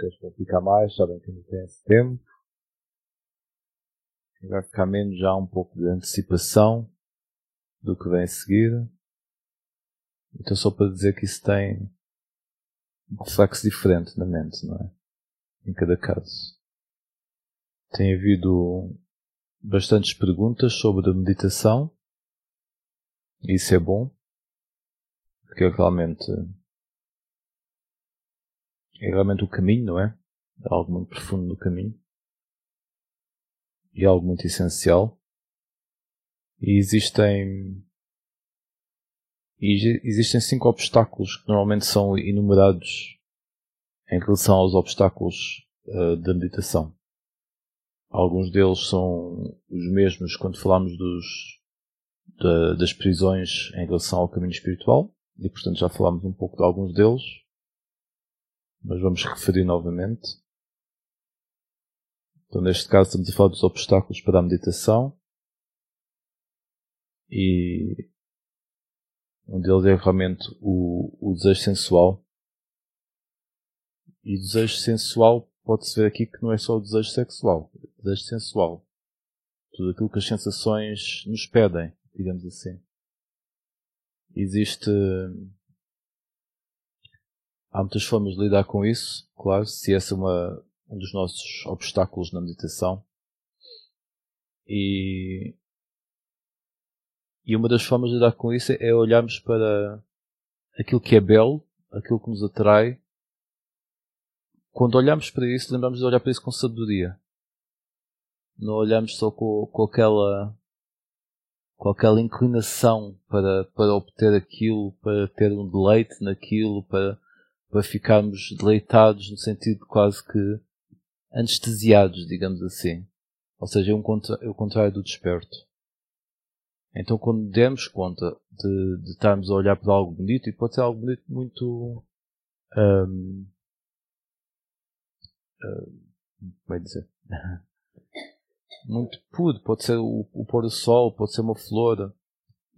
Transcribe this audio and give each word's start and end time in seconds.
queres 0.00 0.18
praticar 0.18 0.60
mais, 0.60 0.94
sabem 0.96 1.20
que 1.20 1.30
ainda 1.30 1.42
tem 1.44 1.64
esse 1.64 1.84
tempo. 1.84 2.24
Vai 4.48 4.62
ficar 4.62 4.86
menos 4.86 5.18
já 5.18 5.36
um 5.36 5.46
pouco 5.46 5.78
de 5.78 5.86
antecipação 5.86 6.90
do 7.82 7.94
que 7.96 8.08
vem 8.08 8.22
a 8.22 8.26
seguir. 8.26 8.90
Então 10.34 10.56
só 10.56 10.70
para 10.70 10.90
dizer 10.90 11.14
que 11.14 11.26
isso 11.26 11.42
tem 11.42 11.90
um 13.10 13.22
reflexo 13.22 13.68
diferente 13.68 14.16
na 14.18 14.24
mente, 14.24 14.64
não 14.66 14.76
é? 14.76 14.90
Em 15.66 15.74
cada 15.74 15.96
caso. 15.96 16.58
Tem 17.90 18.14
havido 18.14 18.96
bastantes 19.60 20.14
perguntas 20.14 20.74
sobre 20.74 21.10
a 21.10 21.14
meditação. 21.14 21.94
Isso 23.42 23.74
é 23.74 23.78
bom. 23.78 24.10
Porque 25.44 25.64
é 25.64 25.68
realmente 25.68 26.24
é 29.00 29.08
realmente 29.08 29.42
o 29.42 29.48
caminho, 29.48 29.86
não 29.86 29.98
é? 29.98 30.16
Algo 30.66 30.92
muito 30.92 31.08
profundo 31.08 31.46
no 31.46 31.56
caminho. 31.56 31.98
E 33.94 34.04
algo 34.04 34.26
muito 34.26 34.46
essencial. 34.46 35.18
E 36.60 36.78
existem 36.78 37.82
e 39.58 40.00
existem 40.04 40.40
cinco 40.40 40.68
obstáculos 40.68 41.36
que 41.36 41.48
normalmente 41.48 41.84
são 41.84 42.16
enumerados 42.16 43.18
em 44.10 44.18
relação 44.18 44.56
aos 44.56 44.74
obstáculos 44.74 45.66
uh, 45.86 46.16
da 46.16 46.32
meditação. 46.32 46.94
Alguns 48.08 48.50
deles 48.50 48.88
são 48.88 49.34
os 49.68 49.92
mesmos 49.92 50.34
quando 50.36 50.58
falamos 50.58 50.96
dos, 50.96 51.24
da, 52.38 52.74
das 52.74 52.92
prisões 52.92 53.70
em 53.74 53.84
relação 53.84 54.20
ao 54.20 54.28
caminho 54.28 54.50
espiritual, 54.50 55.14
e 55.38 55.48
portanto 55.48 55.78
já 55.78 55.88
falámos 55.88 56.24
um 56.24 56.32
pouco 56.32 56.56
de 56.56 56.64
alguns 56.64 56.94
deles 56.94 57.22
mas 58.82 59.00
vamos 59.00 59.24
referir 59.24 59.64
novamente. 59.64 60.40
Então, 62.48 62.60
neste 62.60 62.88
caso, 62.88 63.10
estamos 63.10 63.28
a 63.28 63.32
falar 63.32 63.50
dos 63.50 63.62
obstáculos 63.62 64.20
para 64.20 64.38
a 64.38 64.42
meditação. 64.42 65.16
E 67.30 68.08
um 69.46 69.60
deles 69.60 69.84
é 69.84 69.94
realmente 69.94 70.48
o, 70.60 71.16
o 71.20 71.34
desejo 71.34 71.60
sensual. 71.60 72.24
E 74.24 74.36
desejo 74.36 74.76
sensual 74.76 75.48
pode-se 75.64 76.00
ver 76.00 76.06
aqui 76.06 76.26
que 76.26 76.42
não 76.42 76.52
é 76.52 76.58
só 76.58 76.76
o 76.76 76.80
desejo 76.80 77.10
sexual, 77.10 77.70
o 77.74 78.02
desejo 78.02 78.22
sensual. 78.22 78.86
Tudo 79.72 79.90
aquilo 79.90 80.10
que 80.10 80.18
as 80.18 80.26
sensações 80.26 81.24
nos 81.26 81.46
pedem, 81.46 81.92
digamos 82.14 82.44
assim. 82.44 82.82
Existe 84.34 84.90
Há 87.70 87.80
muitas 87.80 88.04
formas 88.04 88.34
de 88.34 88.42
lidar 88.42 88.64
com 88.64 88.84
isso, 88.84 89.28
claro, 89.36 89.64
se 89.64 89.92
esse 89.92 90.12
é 90.12 90.16
uma, 90.16 90.64
um 90.88 90.98
dos 90.98 91.12
nossos 91.14 91.64
obstáculos 91.66 92.32
na 92.32 92.40
meditação. 92.40 93.04
E, 94.66 95.54
e 97.44 97.54
uma 97.54 97.68
das 97.68 97.82
formas 97.82 98.10
de 98.10 98.16
lidar 98.16 98.32
com 98.32 98.52
isso 98.52 98.72
é 98.72 98.92
olharmos 98.92 99.38
para 99.38 100.02
aquilo 100.78 101.00
que 101.00 101.14
é 101.14 101.20
belo, 101.20 101.64
aquilo 101.92 102.18
que 102.18 102.30
nos 102.30 102.42
atrai. 102.42 103.00
Quando 104.72 104.96
olhamos 104.96 105.30
para 105.30 105.46
isso, 105.46 105.72
lembramos 105.72 106.00
de 106.00 106.04
olhar 106.04 106.20
para 106.20 106.30
isso 106.30 106.42
com 106.42 106.50
sabedoria. 106.50 107.18
Não 108.58 108.74
olhamos 108.74 109.16
só 109.16 109.30
com, 109.30 109.66
com 109.72 109.84
aquela 109.84 110.56
com 111.76 111.88
aquela 111.88 112.20
inclinação 112.20 113.18
para, 113.26 113.64
para 113.74 113.94
obter 113.94 114.34
aquilo, 114.34 114.92
para 115.00 115.26
ter 115.28 115.50
um 115.50 115.66
deleite 115.66 116.22
naquilo, 116.22 116.82
para 116.82 117.18
para 117.70 117.82
ficarmos 117.82 118.50
deleitados 118.58 119.30
no 119.30 119.36
sentido 119.36 119.86
quase 119.86 120.24
que 120.24 120.60
anestesiados, 121.32 122.26
digamos 122.26 122.60
assim. 122.62 123.06
Ou 123.58 123.66
seja, 123.66 123.92
é, 123.92 123.94
um 123.94 124.02
contra, 124.02 124.36
é 124.42 124.48
o 124.48 124.54
contrário 124.54 124.92
do 124.92 125.02
desperto. 125.02 125.56
Então 126.94 127.16
quando 127.16 127.48
demos 127.48 127.86
conta 127.86 128.36
de, 128.50 128.96
de 129.02 129.10
estarmos 129.10 129.50
a 129.50 129.54
olhar 129.54 129.76
para 129.76 129.92
algo 129.92 130.12
bonito, 130.12 130.48
e 130.48 130.52
pode 130.52 130.74
ser 130.74 130.80
algo 130.80 131.00
bonito 131.00 131.22
muito 131.28 132.04
um, 132.76 133.46
um, 135.64 136.52
como 136.66 136.76
é 136.76 136.78
dizer? 136.80 137.08
muito 138.86 139.20
puro, 139.30 139.60
pode 139.60 139.84
ser 139.84 139.96
o, 139.96 140.26
o 140.32 140.44
pôr 140.44 140.62
do 140.62 140.70
sol, 140.70 141.12
pode 141.14 141.32
ser 141.32 141.42
uma 141.42 141.54
flor, 141.54 142.12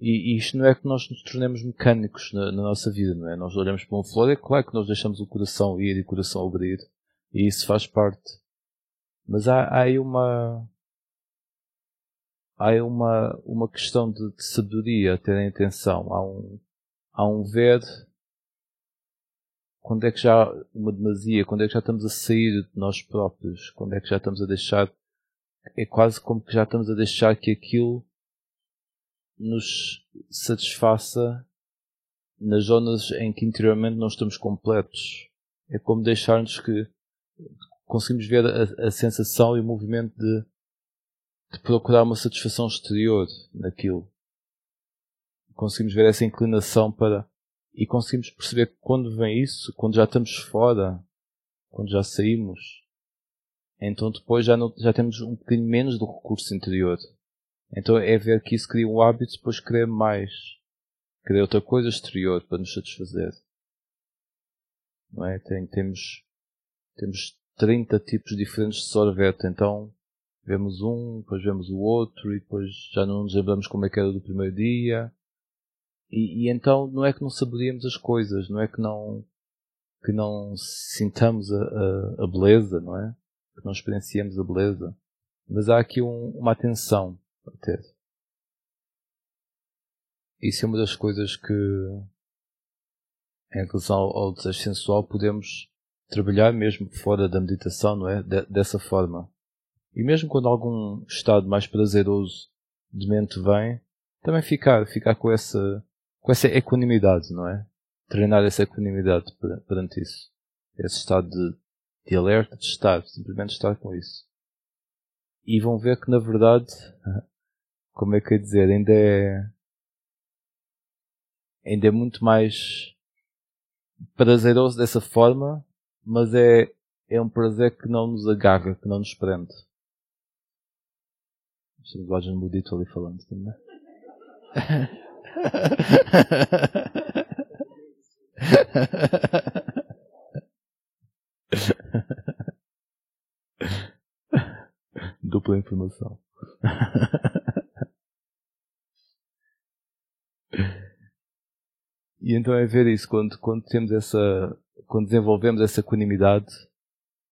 e, 0.03 0.35
e, 0.35 0.37
isto 0.37 0.59
não 0.59 0.67
é 0.67 0.75
que 0.75 0.85
nós 0.85 1.09
nos 1.09 1.23
tornemos 1.23 1.63
mecânicos 1.63 2.33
na, 2.33 2.47
na, 2.47 2.63
nossa 2.63 2.91
vida, 2.91 3.15
não 3.15 3.31
é? 3.31 3.37
Nós 3.37 3.55
olhamos 3.57 3.85
para 3.85 3.97
uma 3.97 4.05
flor, 4.05 4.29
é 4.31 4.37
claro 4.37 4.67
que 4.67 4.75
nós 4.75 4.89
deixamos 4.89 5.21
o 5.21 5.27
coração 5.27 5.81
ir 5.81 5.97
e 5.97 6.01
o 6.01 6.05
coração 6.05 6.45
abrir. 6.45 6.79
E 7.33 7.47
isso 7.47 7.65
faz 7.67 7.87
parte. 7.87 8.41
Mas 9.27 9.47
há, 9.47 9.63
há 9.63 9.83
aí 9.83 10.01
uma. 10.01 10.69
Há 12.59 12.71
aí 12.71 12.81
uma, 12.81 13.41
uma 13.45 13.69
questão 13.69 14.11
de, 14.11 14.33
de 14.33 14.45
sabedoria 14.45 15.15
a 15.15 15.19
ter 15.19 15.37
em 15.37 15.49
atenção. 15.49 16.13
Há 16.13 16.27
um, 16.27 16.61
há 17.13 17.29
um 17.29 17.45
ver 17.45 17.81
quando 19.81 20.05
é 20.05 20.11
que 20.11 20.19
já 20.19 20.51
uma 20.75 20.93
demasia, 20.93 21.45
quando 21.45 21.63
é 21.63 21.67
que 21.69 21.75
já 21.75 21.79
estamos 21.79 22.05
a 22.05 22.09
sair 22.09 22.63
de 22.63 22.71
nós 22.75 23.03
próprios, 23.03 23.71
quando 23.71 23.95
é 23.95 24.01
que 24.01 24.09
já 24.09 24.17
estamos 24.17 24.43
a 24.43 24.47
deixar, 24.47 24.93
é 25.77 25.87
quase 25.87 26.21
como 26.21 26.41
que 26.41 26.53
já 26.53 26.65
estamos 26.65 26.91
a 26.91 26.95
deixar 26.95 27.37
que 27.37 27.53
aquilo 27.53 28.05
nos 29.43 30.07
satisfaça 30.31 31.45
nas 32.39 32.65
zonas 32.65 33.11
em 33.13 33.33
que 33.33 33.45
interiormente 33.45 33.97
não 33.97 34.07
estamos 34.07 34.37
completos. 34.37 35.29
É 35.69 35.79
como 35.79 36.03
deixar-nos 36.03 36.61
que 36.61 36.89
conseguimos 37.85 38.27
ver 38.27 38.45
a, 38.47 38.87
a, 38.87 38.91
sensação 38.91 39.57
e 39.57 39.61
o 39.61 39.65
movimento 39.65 40.17
de, 40.17 40.45
de 41.53 41.61
procurar 41.61 42.03
uma 42.03 42.17
satisfação 42.17 42.67
exterior 42.67 43.27
naquilo. 43.53 44.11
Conseguimos 45.55 45.95
ver 45.95 46.07
essa 46.07 46.25
inclinação 46.25 46.91
para. 46.91 47.29
E 47.75 47.87
conseguimos 47.87 48.31
perceber 48.31 48.67
que 48.67 48.77
quando 48.81 49.17
vem 49.17 49.43
isso, 49.43 49.73
quando 49.75 49.95
já 49.95 50.05
estamos 50.05 50.37
fora, 50.37 51.03
quando 51.71 51.91
já 51.91 52.03
saímos, 52.03 52.61
então 53.81 54.11
depois 54.11 54.45
já, 54.45 54.57
não, 54.57 54.73
já 54.77 54.93
temos 54.93 55.21
um 55.21 55.35
bocadinho 55.35 55.67
menos 55.67 55.99
do 55.99 56.05
recurso 56.05 56.55
interior. 56.55 56.99
Então 57.77 57.97
é 57.97 58.19
ver 58.19 58.43
que 58.43 58.55
isso 58.55 58.69
cria 58.69 58.87
um 58.87 59.01
hábito 59.01 59.33
depois 59.33 59.59
querer 59.59 59.87
mais. 59.87 60.31
Querer 61.27 61.41
outra 61.41 61.61
coisa 61.61 61.89
exterior 61.89 62.43
para 62.43 62.59
nos 62.59 62.75
satisfazer. 62.75 63.33
Não 65.11 65.27
é? 65.27 65.39
Tem, 65.39 65.67
temos, 65.67 66.25
temos 66.97 67.39
30 67.57 67.99
tipos 68.01 68.37
diferentes 68.37 68.81
de 68.81 68.89
sorvete, 68.89 69.47
então 69.47 69.93
vemos 70.45 70.83
um, 70.83 71.21
depois 71.21 71.43
vemos 71.43 71.69
o 71.71 71.79
outro 71.79 72.35
e 72.35 72.41
depois 72.41 72.71
já 72.93 73.07
não 73.07 73.23
nos 73.23 73.35
lembramos 73.35 73.67
como 73.67 73.87
é 73.87 73.91
que 73.91 74.01
era 74.01 74.13
do 74.13 74.21
primeiro 74.21 74.55
dia. 74.55 75.13
E, 76.11 76.45
e 76.45 76.51
então 76.51 76.87
não 76.89 77.05
é 77.05 77.13
que 77.13 77.23
não 77.23 77.31
saboreamos 77.31 77.87
as 77.87 77.97
coisas, 77.97 78.51
não 78.51 78.61
é 78.61 78.69
que 78.69 78.81
não, 78.81 79.25
que 80.05 80.13
não 80.13 80.55
sintamos 80.57 81.51
a, 81.51 81.63
a, 81.63 82.25
a 82.25 82.27
beleza, 82.27 82.81
não 82.81 82.99
é? 82.99 83.15
Que 83.55 83.65
não 83.65 83.73
experienciemos 83.73 84.39
a 84.39 84.45
beleza. 84.45 84.95
Mas 85.49 85.69
há 85.69 85.79
aqui 85.79 86.03
um, 86.03 86.31
uma 86.31 86.53
atenção 86.53 87.19
Isso 90.41 90.65
é 90.65 90.69
uma 90.69 90.79
das 90.79 90.97
coisas 90.97 91.37
que, 91.37 91.53
em 93.55 93.65
relação 93.65 93.97
ao 93.97 94.35
desejo 94.35 94.59
sensual, 94.59 95.05
podemos 95.05 95.71
trabalhar 96.09 96.53
mesmo 96.53 96.91
fora 96.91 97.29
da 97.29 97.41
meditação, 97.41 97.95
não 97.95 98.09
é? 98.09 98.23
De, 98.23 98.45
dessa 98.47 98.79
forma. 98.79 99.31
E 99.95 100.03
mesmo 100.03 100.29
quando 100.29 100.49
algum 100.49 101.05
estado 101.07 101.49
mais 101.49 101.67
prazeroso 101.67 102.51
de 102.93 103.09
mente 103.09 103.41
vem, 103.41 103.81
também 104.23 104.43
ficar, 104.43 104.87
ficar 104.87 105.15
com 105.15 105.31
essa, 105.31 105.85
com 106.21 106.33
essa 106.33 106.49
equanimidade, 106.49 107.33
não 107.33 107.49
é? 107.49 107.65
Treinar 108.09 108.45
essa 108.45 108.65
equanimidade 108.65 109.33
perante 109.69 110.01
isso. 110.01 110.31
Esse 110.77 110.97
estado 110.97 111.29
de, 111.29 111.57
de 112.07 112.17
alerta, 112.17 112.57
de 112.57 112.65
estar, 112.65 113.05
simplesmente 113.07 113.51
estar 113.51 113.77
com 113.77 113.95
isso. 113.95 114.27
E 115.45 115.61
vão 115.61 115.79
ver 115.79 116.01
que 116.01 116.11
na 116.11 116.19
verdade 116.19 116.73
como 117.93 118.17
é 118.17 118.21
que 118.21 118.35
eu 118.35 118.39
ia 118.39 118.43
dizer, 118.43 118.69
ainda 118.71 118.93
é, 118.93 119.49
ainda 121.65 121.87
é 121.87 121.91
muito 121.91 122.25
mais 122.25 122.95
prazeroso 124.17 124.79
dessa 124.79 125.01
forma, 125.01 125.65
mas 126.05 126.35
é, 126.35 126.73
é 127.09 127.21
um 127.21 127.29
prazer 127.29 127.77
que 127.77 127.89
não 127.89 128.09
nos 128.09 128.29
agarra, 128.29 128.75
que 128.75 128.89
não 128.89 128.99
nos 128.99 129.15
prende. 129.15 129.53
Estamos 131.83 132.09
lá 132.09 132.21
no 132.21 132.41
Budito 132.41 132.75
ali 132.75 132.87
falando 132.87 133.25
também. 133.27 133.55
Dupla 145.23 145.59
informação. 145.59 146.19
E 152.23 152.37
então 152.37 152.55
é 152.55 152.65
ver 152.65 152.87
isso, 152.87 153.09
quando, 153.09 153.37
quando 153.39 153.65
temos 153.65 153.91
essa, 153.91 154.57
quando 154.87 155.07
desenvolvemos 155.07 155.61
essa 155.61 155.81
equanimidade, 155.81 156.47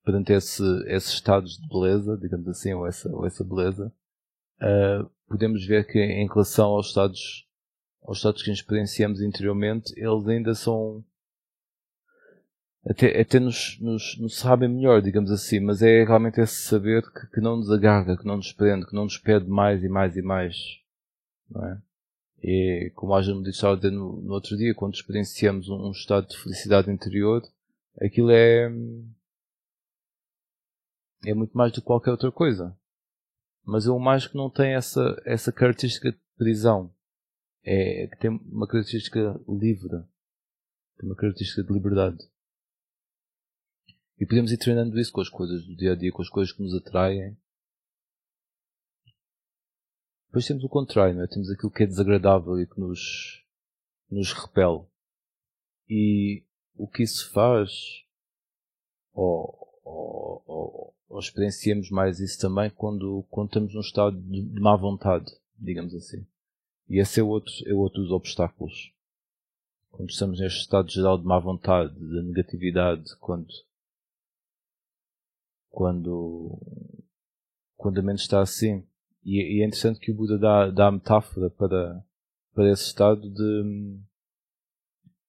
perante 0.05 0.33
esse, 0.33 0.63
esses 0.89 1.13
estados 1.13 1.57
de 1.57 1.69
beleza, 1.69 2.19
digamos 2.21 2.49
assim, 2.49 2.73
ou 2.73 2.85
essa, 2.85 3.09
ou 3.09 3.25
essa 3.25 3.45
beleza, 3.45 3.93
uh, 4.61 5.09
podemos 5.29 5.65
ver 5.65 5.87
que 5.87 5.99
em 5.99 6.27
relação 6.27 6.71
aos 6.71 6.89
estados, 6.89 7.47
aos 8.03 8.19
estados 8.19 8.43
que 8.43 8.51
experienciamos 8.51 9.23
interiormente, 9.23 9.93
eles 9.97 10.27
ainda 10.27 10.55
são 10.55 11.05
até, 12.85 13.21
até 13.21 13.39
nos, 13.39 13.79
nos, 13.81 14.19
nos 14.19 14.37
sabem 14.39 14.69
melhor, 14.69 15.01
digamos 15.01 15.31
assim, 15.31 15.61
mas 15.61 15.83
é 15.83 16.03
realmente 16.03 16.41
esse 16.41 16.63
saber 16.63 17.03
que, 17.13 17.27
que 17.35 17.41
não 17.41 17.59
nos 17.59 17.71
agarra, 17.71 18.17
que 18.17 18.27
não 18.27 18.39
nos 18.39 18.53
prende, 18.53 18.87
que 18.87 18.95
não 18.95 19.05
nos 19.05 19.19
pede 19.19 19.49
mais 19.49 19.85
e 19.85 19.89
mais 19.89 20.17
e 20.17 20.23
mais, 20.23 20.57
não 21.49 21.65
é? 21.65 21.81
E 22.43 22.91
como 22.95 23.15
a 23.15 23.23
gente 23.23 23.49
estava 23.51 23.75
a 23.75 23.77
dizer 23.77 23.91
no, 23.91 24.21
no 24.23 24.33
outro 24.33 24.57
dia, 24.57 24.75
quando 24.75 24.95
experienciamos 24.95 25.69
um, 25.69 25.89
um 25.89 25.91
estado 25.91 26.29
de 26.29 26.39
felicidade 26.39 26.91
interior, 26.91 27.43
aquilo 28.01 28.31
é, 28.31 28.71
é 31.27 31.35
muito 31.35 31.57
mais 31.57 31.71
do 31.73 31.81
que 31.81 31.87
qualquer 31.87 32.11
outra 32.11 32.33
coisa. 32.33 32.77
Mas 33.65 33.87
é 33.87 33.91
um 33.91 33.99
mais 33.99 34.27
que 34.27 34.37
não 34.37 34.49
tem 34.49 34.75
essa, 34.75 35.21
essa 35.25 35.53
característica 35.53 36.11
de 36.11 36.19
prisão. 36.37 36.93
É, 37.63 38.07
que 38.07 38.17
tem 38.19 38.31
uma 38.31 38.67
característica 38.67 39.39
livre. 39.47 40.03
Tem 40.97 41.09
uma 41.09 41.15
característica 41.15 41.63
de 41.63 41.73
liberdade. 41.73 42.19
E 44.19 44.27
podemos 44.27 44.51
ir 44.51 44.59
treinando 44.59 44.99
isso 44.99 45.13
com 45.13 45.21
as 45.21 45.29
coisas 45.29 45.65
do 45.67 45.77
dia 45.77 45.93
a 45.93 45.97
dia, 45.97 46.11
com 46.11 46.23
as 46.23 46.29
coisas 46.29 46.53
que 46.55 46.63
nos 46.63 46.75
atraem. 46.75 47.37
Depois 50.31 50.47
temos 50.47 50.63
o 50.63 50.69
contrário, 50.69 51.17
não 51.17 51.25
é? 51.25 51.27
temos 51.27 51.51
aquilo 51.51 51.73
que 51.73 51.83
é 51.83 51.87
desagradável 51.87 52.61
e 52.61 52.65
que 52.65 52.79
nos, 52.79 53.45
nos 54.09 54.33
repele. 54.33 54.85
E 55.89 56.45
o 56.77 56.87
que 56.87 57.03
isso 57.03 57.33
faz, 57.33 57.73
ou, 59.13 59.81
ou, 59.83 60.43
ou, 60.47 60.95
ou 61.09 61.19
experienciamos 61.19 61.91
mais 61.91 62.21
isso 62.21 62.41
também 62.41 62.71
quando, 62.71 63.27
quando 63.29 63.49
estamos 63.49 63.75
num 63.75 63.81
estado 63.81 64.17
de, 64.21 64.41
de 64.41 64.61
má 64.61 64.77
vontade, 64.77 65.27
digamos 65.59 65.93
assim. 65.97 66.25
E 66.89 67.01
esse 67.01 67.19
é 67.19 67.25
outro, 67.25 67.53
é 67.67 67.75
outro 67.75 68.01
dos 68.01 68.13
obstáculos. 68.13 68.93
Quando 69.91 70.11
estamos 70.11 70.39
neste 70.39 70.61
estado 70.61 70.89
geral 70.93 71.19
de 71.19 71.25
má 71.25 71.41
vontade, 71.41 71.93
de 71.93 72.23
negatividade, 72.23 73.17
quando 73.19 73.49
quando, 75.71 76.57
quando 77.77 77.99
a 77.99 78.03
mente 78.03 78.21
está 78.21 78.41
assim. 78.41 78.87
E, 79.25 79.59
e 79.59 79.63
é 79.63 79.67
interessante 79.67 80.01
que 80.01 80.11
o 80.11 80.15
Buda 80.15 80.39
dá, 80.39 80.71
dá 80.71 80.87
a 80.89 80.93
metáfora 80.93 81.51
para, 81.51 82.05
para 82.55 82.71
esse 82.71 82.85
estado 82.85 83.29
de. 83.31 83.99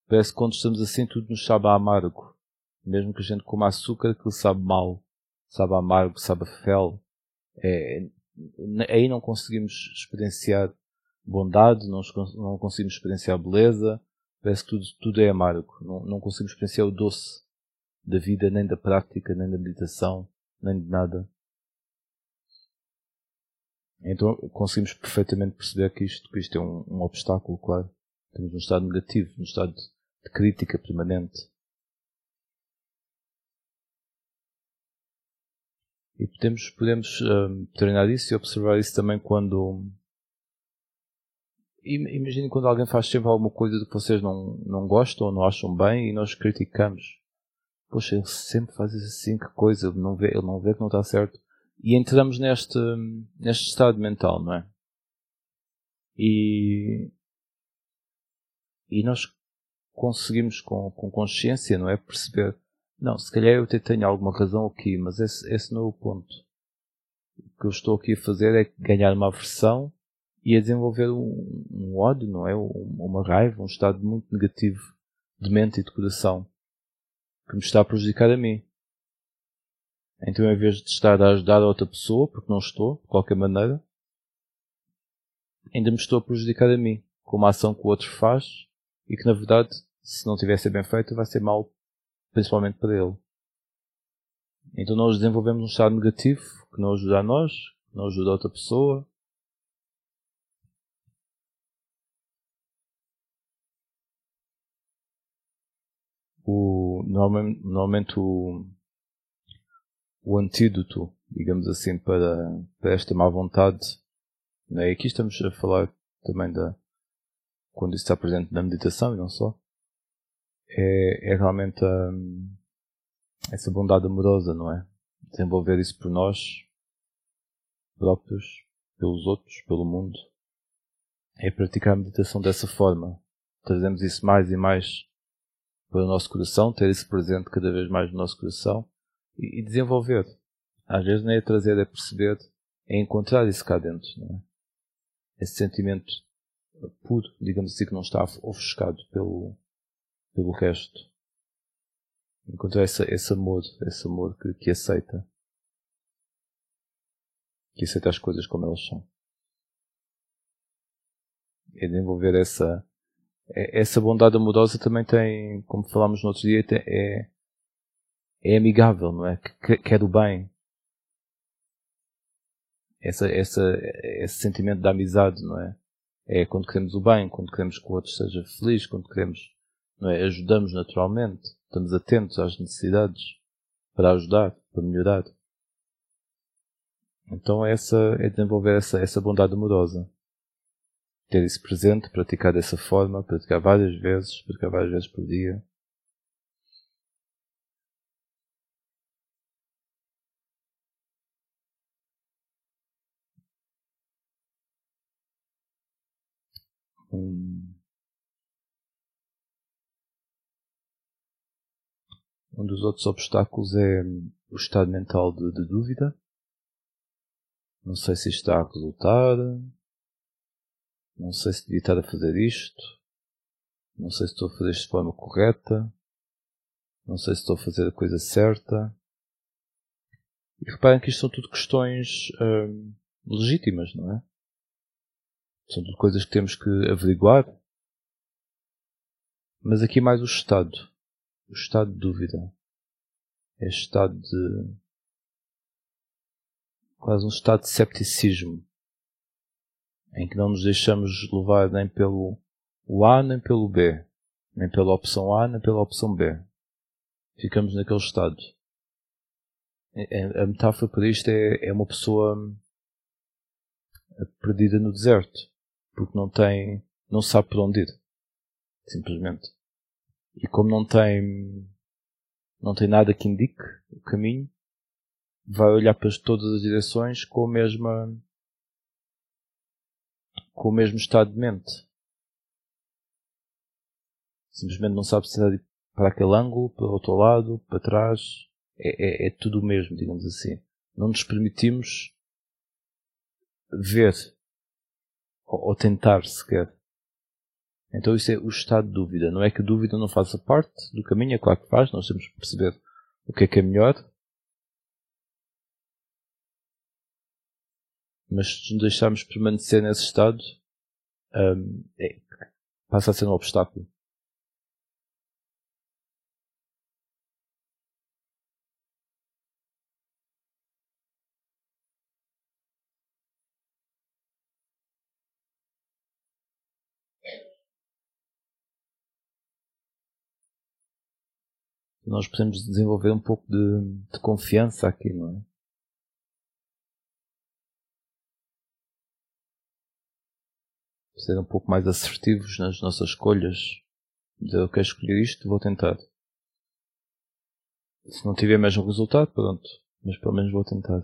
Parece 0.08 0.32
que 0.32 0.38
quando 0.38 0.54
estamos 0.54 0.82
assim 0.82 1.06
tudo 1.06 1.30
nos 1.30 1.46
sabe 1.46 1.68
amargo. 1.68 2.36
Mesmo 2.86 3.14
que 3.14 3.22
a 3.22 3.26
gente 3.26 3.44
coma 3.44 3.68
açúcar, 3.68 4.12
aquilo 4.12 4.32
sabe 4.32 4.62
mal. 4.62 5.04
Sabe 5.48 5.76
amargo, 5.76 6.20
sabe 6.20 6.46
fel. 6.64 7.02
É, 7.58 8.08
aí 8.90 9.08
não 9.08 9.22
conseguimos 9.22 9.92
experienciar 9.96 10.74
bondade, 11.24 11.88
não, 11.88 12.02
não 12.36 12.58
conseguimos 12.58 12.94
experienciar 12.94 13.38
beleza. 13.38 14.02
Parece 14.42 14.64
que 14.64 14.72
tudo, 14.72 14.86
tudo 15.00 15.22
é 15.22 15.30
amargo. 15.30 15.74
Não, 15.82 16.06
não 16.06 16.20
conseguimos 16.20 16.54
experienciar 16.54 16.88
o 16.88 16.92
doce 16.92 17.44
da 18.04 18.18
vida, 18.18 18.50
nem 18.50 18.66
da 18.66 18.76
prática, 18.76 19.36
nem 19.36 19.50
da 19.50 19.58
meditação, 19.58 20.28
nem 20.62 20.80
de 20.80 20.90
nada. 20.90 21.30
Então 24.04 24.36
conseguimos 24.50 24.94
perfeitamente 24.94 25.56
perceber 25.56 25.92
que 25.92 26.04
isto, 26.04 26.30
que 26.30 26.40
isto 26.40 26.58
é 26.58 26.62
um, 26.62 26.84
um 26.88 27.02
obstáculo, 27.02 27.58
claro. 27.58 27.90
Estamos 28.28 28.52
num 28.52 28.58
estado 28.58 28.86
negativo, 28.88 29.32
num 29.38 29.44
estado 29.44 29.74
de 29.74 30.32
crítica 30.32 30.80
permanente. 30.80 31.50
E 36.18 36.28
podemos, 36.28 36.70
podemos 36.72 37.22
um, 37.22 37.66
treinar 37.74 38.10
isso 38.10 38.34
e 38.34 38.36
observar 38.36 38.80
isso 38.80 38.96
também 38.96 39.20
quando. 39.20 39.86
Imaginem 41.84 42.48
quando 42.48 42.68
alguém 42.68 42.86
faz 42.86 43.08
sempre 43.08 43.28
alguma 43.28 43.50
coisa 43.50 43.84
que 43.84 43.94
vocês 43.94 44.22
não, 44.22 44.56
não 44.66 44.88
gostam 44.88 45.28
ou 45.28 45.34
não 45.34 45.44
acham 45.44 45.76
bem 45.76 46.10
e 46.10 46.14
nós 46.14 46.36
criticamos 46.36 47.22
poxa, 47.92 48.16
ele 48.16 48.26
sempre 48.26 48.74
faz 48.74 48.96
assim, 48.96 49.38
que 49.38 49.48
coisa, 49.50 49.92
não 49.92 50.16
vê, 50.16 50.28
ele 50.28 50.48
não 50.48 50.60
vê 50.60 50.74
que 50.74 50.80
não 50.80 50.88
está 50.88 51.04
certo. 51.04 51.38
E 51.84 51.98
entramos 51.98 52.38
neste, 52.38 52.78
neste 53.40 53.70
estado 53.70 53.98
mental, 53.98 54.42
não 54.44 54.54
é? 54.54 54.68
E, 56.18 57.10
e 58.90 59.04
nós 59.04 59.34
conseguimos 59.94 60.62
com, 60.62 60.92
com 60.92 61.10
consciência, 61.10 61.78
não 61.78 61.90
é? 61.90 61.98
Perceber, 61.98 62.56
não, 63.00 63.18
se 63.18 63.32
calhar 63.32 63.56
eu 63.56 63.64
até 63.64 63.80
tenho 63.80 64.08
alguma 64.08 64.38
razão 64.38 64.68
aqui, 64.68 64.98
mas 64.98 65.20
esse, 65.20 65.52
esse 65.54 65.74
não 65.74 65.82
é 65.82 65.86
o 65.86 65.94
ponto. 65.94 66.32
O 67.38 67.62
que 67.62 67.66
eu 67.66 67.72
estou 67.72 67.96
aqui 67.96 68.14
a 68.14 68.22
fazer 68.22 68.54
é 68.56 68.72
ganhar 68.78 69.14
uma 69.14 69.28
aversão 69.28 69.92
e 70.44 70.56
a 70.56 70.60
desenvolver 70.60 71.10
um, 71.10 71.66
um 71.72 71.98
ódio, 71.98 72.28
não 72.28 72.48
é? 72.48 72.56
Uma 72.56 73.26
raiva, 73.26 73.62
um 73.62 73.66
estado 73.66 74.00
muito 74.00 74.32
negativo 74.32 74.82
de 75.40 75.50
mente 75.50 75.80
e 75.80 75.84
de 75.84 75.92
coração 75.92 76.46
que 77.50 77.56
me 77.56 77.62
está 77.62 77.82
a 77.82 77.86
prejudicar 77.86 78.30
a 78.30 78.38
mim. 78.38 78.64
Então, 80.28 80.46
em 80.52 80.58
vez 80.58 80.78
de 80.78 80.90
estar 80.90 81.22
a 81.22 81.30
ajudar 81.32 81.62
a 81.62 81.68
outra 81.68 81.86
pessoa, 81.86 82.28
porque 82.28 82.52
não 82.52 82.60
estou, 82.60 82.98
de 83.02 83.08
qualquer 83.08 83.36
maneira, 83.36 83.84
ainda 85.74 85.90
me 85.90 85.98
estou 85.98 86.20
a 86.20 86.22
prejudicar 86.22 86.70
a 86.70 86.78
mim, 86.78 87.04
com 87.24 87.38
uma 87.38 87.50
ação 87.50 87.74
que 87.74 87.82
o 87.82 87.88
outro 87.88 88.10
faz 88.10 88.68
e 89.08 89.18
que, 89.18 89.26
na 89.26 89.34
verdade, 89.34 89.70
se 90.04 90.26
não 90.28 90.36
tivesse 90.36 90.70
bem 90.70 90.84
feita, 90.84 91.16
vai 91.16 91.26
ser 91.26 91.40
mal, 91.40 91.72
principalmente 92.32 92.78
para 92.78 92.96
ele. 92.96 93.16
Então, 94.78 94.96
nós 94.96 95.18
desenvolvemos 95.18 95.64
um 95.64 95.66
estado 95.66 95.96
negativo 95.96 96.44
que 96.74 96.80
não 96.82 96.94
ajuda 96.94 97.20
a 97.20 97.24
nós, 97.24 97.52
que 97.90 97.98
não 97.98 98.06
ajuda 98.06 98.30
a 98.30 98.34
outra 98.34 98.50
pessoa, 98.50 99.08
o, 106.46 107.04
normalmente, 107.08 107.64
normalmente 107.64 108.20
o, 108.20 108.66
o 110.24 110.38
antídoto, 110.38 111.12
digamos 111.30 111.68
assim, 111.68 111.98
para, 111.98 112.64
para 112.80 112.94
esta 112.94 113.14
má 113.14 113.28
vontade, 113.30 114.00
né? 114.70 114.90
e 114.90 114.94
aqui 114.94 115.08
estamos 115.08 115.40
a 115.42 115.52
falar 115.52 115.92
também 116.24 116.52
da, 116.52 116.76
quando 117.72 117.96
isso 117.96 118.04
está 118.04 118.16
presente 118.16 118.54
na 118.54 118.62
meditação 118.62 119.14
e 119.14 119.18
não 119.18 119.30
só, 119.30 119.58
é, 120.70 121.34
é 121.34 121.36
realmente 121.36 121.84
a, 121.84 122.12
essa 123.52 123.72
bondade 123.72 124.06
amorosa, 124.06 124.54
não 124.54 124.72
é? 124.72 124.86
Desenvolver 125.32 125.80
isso 125.80 125.98
por 125.98 126.10
nós 126.10 126.38
próprios, 127.98 128.46
pelos 128.98 129.26
outros, 129.26 129.62
pelo 129.68 129.86
mundo. 129.86 130.18
É 131.40 131.50
praticar 131.50 131.94
a 131.94 131.96
meditação 131.96 132.42
dessa 132.42 132.68
forma. 132.68 133.20
Trazemos 133.64 134.02
isso 134.02 134.26
mais 134.26 134.52
e 134.52 134.58
mais 134.58 135.08
para 135.90 136.04
o 136.04 136.08
nosso 136.08 136.30
coração, 136.30 136.72
ter 136.72 136.90
isso 136.90 137.08
presente 137.08 137.50
cada 137.50 137.72
vez 137.72 137.90
mais 137.90 138.12
no 138.12 138.18
nosso 138.18 138.38
coração 138.38 138.91
e, 139.38 139.62
desenvolver. 139.64 140.26
Às 140.88 141.06
vezes 141.06 141.26
nem 141.26 141.38
é 141.38 141.42
trazer, 141.42 141.78
é 141.78 141.86
perceber, 141.86 142.38
é 142.88 143.00
encontrar 143.00 143.48
isso 143.48 143.64
cá 143.64 143.78
dentro. 143.78 144.10
Não 144.18 144.36
é? 144.36 145.44
Esse 145.44 145.56
sentimento 145.56 146.12
puro, 147.04 147.28
digamos 147.40 147.74
assim, 147.74 147.86
que 147.86 147.94
não 147.94 148.02
está 148.02 148.24
ofuscado 148.42 148.98
pelo, 149.12 149.56
pelo 150.34 150.52
resto. 150.52 151.00
Encontrar 152.48 152.84
esse, 152.84 153.04
esse 153.04 153.34
amor, 153.34 153.64
esse 153.88 154.08
amor 154.08 154.38
que, 154.38 154.54
que 154.56 154.72
aceita. 154.72 155.26
Que 157.76 157.86
aceita 157.86 158.10
as 158.10 158.18
coisas 158.18 158.46
como 158.48 158.66
elas 158.66 158.86
são. 158.86 159.08
É 161.76 161.88
desenvolver 161.88 162.36
essa, 162.36 162.86
essa 163.56 164.02
bondade 164.02 164.36
amorosa 164.36 164.78
também 164.78 165.06
tem, 165.06 165.62
como 165.64 165.88
falámos 165.88 166.22
no 166.22 166.30
outro 166.30 166.44
dia, 166.44 166.64
é, 166.72 167.30
é 168.44 168.58
amigável, 168.58 169.12
não 169.12 169.26
é? 169.26 169.38
Que, 169.38 169.78
que 169.78 169.94
é 169.94 169.98
do 169.98 170.08
bem. 170.08 170.50
Essa, 173.00 173.28
essa, 173.28 173.62
esse 174.04 174.40
sentimento 174.40 174.82
de 174.82 174.88
amizade, 174.88 175.42
não 175.44 175.60
é? 175.60 175.76
É 176.28 176.46
quando 176.46 176.68
queremos 176.68 176.94
o 176.94 177.02
bem, 177.02 177.28
quando 177.28 177.52
queremos 177.52 177.80
que 177.80 177.88
o 177.88 177.94
outro 177.94 178.12
seja 178.12 178.44
feliz, 178.60 178.86
quando 178.86 179.10
queremos, 179.10 179.54
não 180.00 180.10
é? 180.10 180.24
Ajudamos 180.24 180.74
naturalmente, 180.74 181.50
estamos 181.66 181.94
atentos 181.94 182.38
às 182.40 182.60
necessidades 182.60 183.22
para 183.96 184.12
ajudar, 184.12 184.56
para 184.72 184.84
melhorar. 184.84 185.24
Então 187.32 187.66
essa 187.66 187.98
é 188.20 188.30
desenvolver 188.30 188.78
essa, 188.78 189.00
essa 189.00 189.20
bondade 189.20 189.54
amorosa 189.54 190.10
ter 191.32 191.46
isso 191.46 191.62
presente, 191.62 192.10
praticar 192.10 192.52
dessa 192.52 192.76
forma, 192.76 193.24
praticar 193.24 193.62
várias 193.62 193.98
vezes, 194.02 194.42
praticar 194.42 194.70
várias 194.70 194.92
vezes 194.92 195.08
por 195.08 195.26
dia. 195.26 195.64
Um, 212.62 212.66
dos 212.66 212.84
outros 212.84 213.06
obstáculos 213.08 213.76
é 213.76 214.04
o 214.50 214.56
estado 214.56 214.92
mental 214.92 215.32
de, 215.32 215.52
de 215.52 215.66
dúvida. 215.68 216.16
Não 217.84 217.96
sei 217.96 218.16
se 218.16 218.30
está 218.30 218.60
a 218.60 218.68
resultar. 218.68 219.38
Não 221.18 221.32
sei 221.32 221.54
se 221.54 221.64
devia 221.66 221.80
estar 221.80 221.98
a 221.98 222.04
fazer 222.04 222.38
isto. 222.38 222.82
Não 223.98 224.12
sei 224.12 224.28
se 224.28 224.34
estou 224.34 224.48
a 224.48 224.52
fazer 224.52 224.72
isto 224.72 224.84
de 224.84 224.90
forma 224.90 225.14
correta. 225.14 225.92
Não 227.06 227.18
sei 227.18 227.34
se 227.34 227.42
estou 227.42 227.56
a 227.56 227.60
fazer 227.60 227.88
a 227.88 227.92
coisa 227.92 228.20
certa. 228.20 228.96
E 230.62 230.72
reparem 230.72 231.00
que 231.00 231.10
isto 231.10 231.22
são 231.22 231.30
tudo 231.30 231.50
questões 231.50 232.32
hum, 232.40 232.94
legítimas, 233.26 233.96
não 233.96 234.12
é? 234.12 234.24
São 235.68 235.84
tudo 235.84 235.98
coisas 235.98 236.24
que 236.24 236.32
temos 236.32 236.56
que 236.56 236.70
averiguar. 236.92 237.48
Mas 239.64 239.82
aqui 239.82 240.00
mais 240.00 240.22
o 240.22 240.26
estado. 240.26 240.91
O 241.52 241.54
estado 241.54 241.92
de 241.92 242.00
dúvida. 242.00 242.50
É 243.60 243.68
estado 243.68 244.18
de. 244.18 244.74
quase 246.98 247.26
um 247.26 247.28
estado 247.28 247.64
de 247.64 247.70
cepticismo. 247.70 248.66
Em 250.16 250.30
que 250.30 250.38
não 250.38 250.48
nos 250.48 250.64
deixamos 250.64 251.12
levar 251.30 251.70
nem 251.70 251.90
pelo 251.90 252.38
A 253.06 253.22
nem 253.22 253.38
pelo 253.38 253.68
B. 253.68 254.02
Nem 254.56 254.70
pela 254.70 254.94
opção 254.94 255.36
A 255.36 255.46
nem 255.46 255.60
pela 255.60 255.82
opção 255.82 256.16
B. 256.16 256.40
Ficamos 257.36 257.76
naquele 257.76 258.00
estado. 258.00 258.38
É, 259.94 260.20
é, 260.22 260.42
a 260.42 260.48
metáfora 260.48 260.90
para 260.90 261.10
isto 261.10 261.28
é, 261.28 261.66
é 261.66 261.74
uma 261.74 261.86
pessoa 261.86 262.56
perdida 264.42 264.80
no 264.80 264.94
deserto 264.94 265.52
porque 265.94 266.18
não 266.18 266.30
tem, 266.30 266.82
não 267.10 267.22
sabe 267.22 267.50
por 267.50 267.60
onde 267.60 267.82
ir. 267.82 268.00
Simplesmente. 268.88 269.52
E 270.36 270.48
como 270.48 270.70
não 270.70 270.86
tem, 270.86 271.68
não 272.62 272.74
tem 272.74 272.88
nada 272.88 273.14
que 273.14 273.28
indique 273.28 273.62
o 273.90 274.00
caminho, 274.02 274.50
vai 275.46 275.70
olhar 275.70 275.94
para 275.94 276.10
todas 276.24 276.46
as 276.54 276.62
direções 276.62 277.26
com 277.26 277.46
a 277.46 277.52
mesma, 277.52 278.18
com 280.54 280.70
o 280.70 280.72
mesmo 280.72 280.98
estado 280.98 281.32
de 281.32 281.38
mente. 281.38 281.72
Simplesmente 284.52 284.94
não 284.94 285.04
sabe 285.04 285.28
se 285.28 285.42
ir 285.42 285.66
para 285.94 286.10
aquele 286.10 286.36
ângulo, 286.36 286.70
para 286.70 286.86
o 286.86 286.92
outro 286.92 287.16
lado, 287.16 287.60
para 287.68 287.80
trás. 287.80 288.48
É, 288.78 289.26
é, 289.26 289.28
é 289.28 289.32
tudo 289.32 289.60
o 289.60 289.66
mesmo, 289.66 289.96
digamos 289.96 290.26
assim. 290.26 290.62
Não 290.96 291.08
nos 291.08 291.24
permitimos 291.24 292.14
ver 293.72 294.14
ou, 295.46 295.70
ou 295.70 295.76
tentar 295.76 296.26
sequer. 296.26 296.74
Então 297.94 298.16
isso 298.16 298.32
é 298.32 298.38
o 298.38 298.48
estado 298.48 298.88
de 298.88 298.94
dúvida. 298.94 299.32
Não 299.32 299.44
é 299.44 299.52
que 299.52 299.62
a 299.62 299.66
dúvida 299.66 299.98
não 299.98 300.08
faça 300.08 300.38
parte 300.38 300.94
do 300.94 301.04
caminho, 301.04 301.36
é 301.36 301.38
claro 301.38 301.60
que 301.60 301.68
faz, 301.68 301.92
nós 301.92 302.08
temos 302.08 302.28
que 302.28 302.36
perceber 302.36 302.80
o 303.26 303.34
que 303.34 303.44
é 303.44 303.48
que 303.48 303.60
é 303.60 303.62
melhor. 303.62 303.96
Mas 308.30 308.66
se 308.66 308.74
nos 308.74 308.82
deixarmos 308.82 309.24
permanecer 309.24 309.84
nesse 309.84 310.04
estado, 310.04 310.40
um, 311.36 311.84
é, 312.00 312.18
passa 312.88 313.12
a 313.12 313.14
ser 313.14 313.26
um 313.26 313.32
obstáculo. 313.32 313.86
Nós 332.12 332.28
podemos 332.28 332.66
desenvolver 332.66 333.10
um 333.10 333.20
pouco 333.20 333.46
de, 333.50 333.82
de 334.12 334.20
confiança 334.20 334.86
aqui, 334.86 335.14
não 335.14 335.30
é? 335.30 335.42
Ser 341.16 341.40
um 341.40 341.46
pouco 341.46 341.70
mais 341.72 341.88
assertivos 341.88 342.60
nas 342.60 342.82
nossas 342.82 343.12
escolhas. 343.12 343.58
Dizer, 344.40 344.58
eu 344.58 344.68
quero 344.68 344.82
escolher 344.82 345.22
isto, 345.22 345.48
vou 345.48 345.60
tentar. 345.60 345.98
Se 348.06 348.26
não 348.26 348.34
tiver 348.34 348.58
mesmo 348.58 348.86
resultado, 348.86 349.32
pronto. 349.32 349.70
Mas 350.04 350.18
pelo 350.18 350.34
menos 350.34 350.52
vou 350.52 350.66
tentar. 350.66 351.04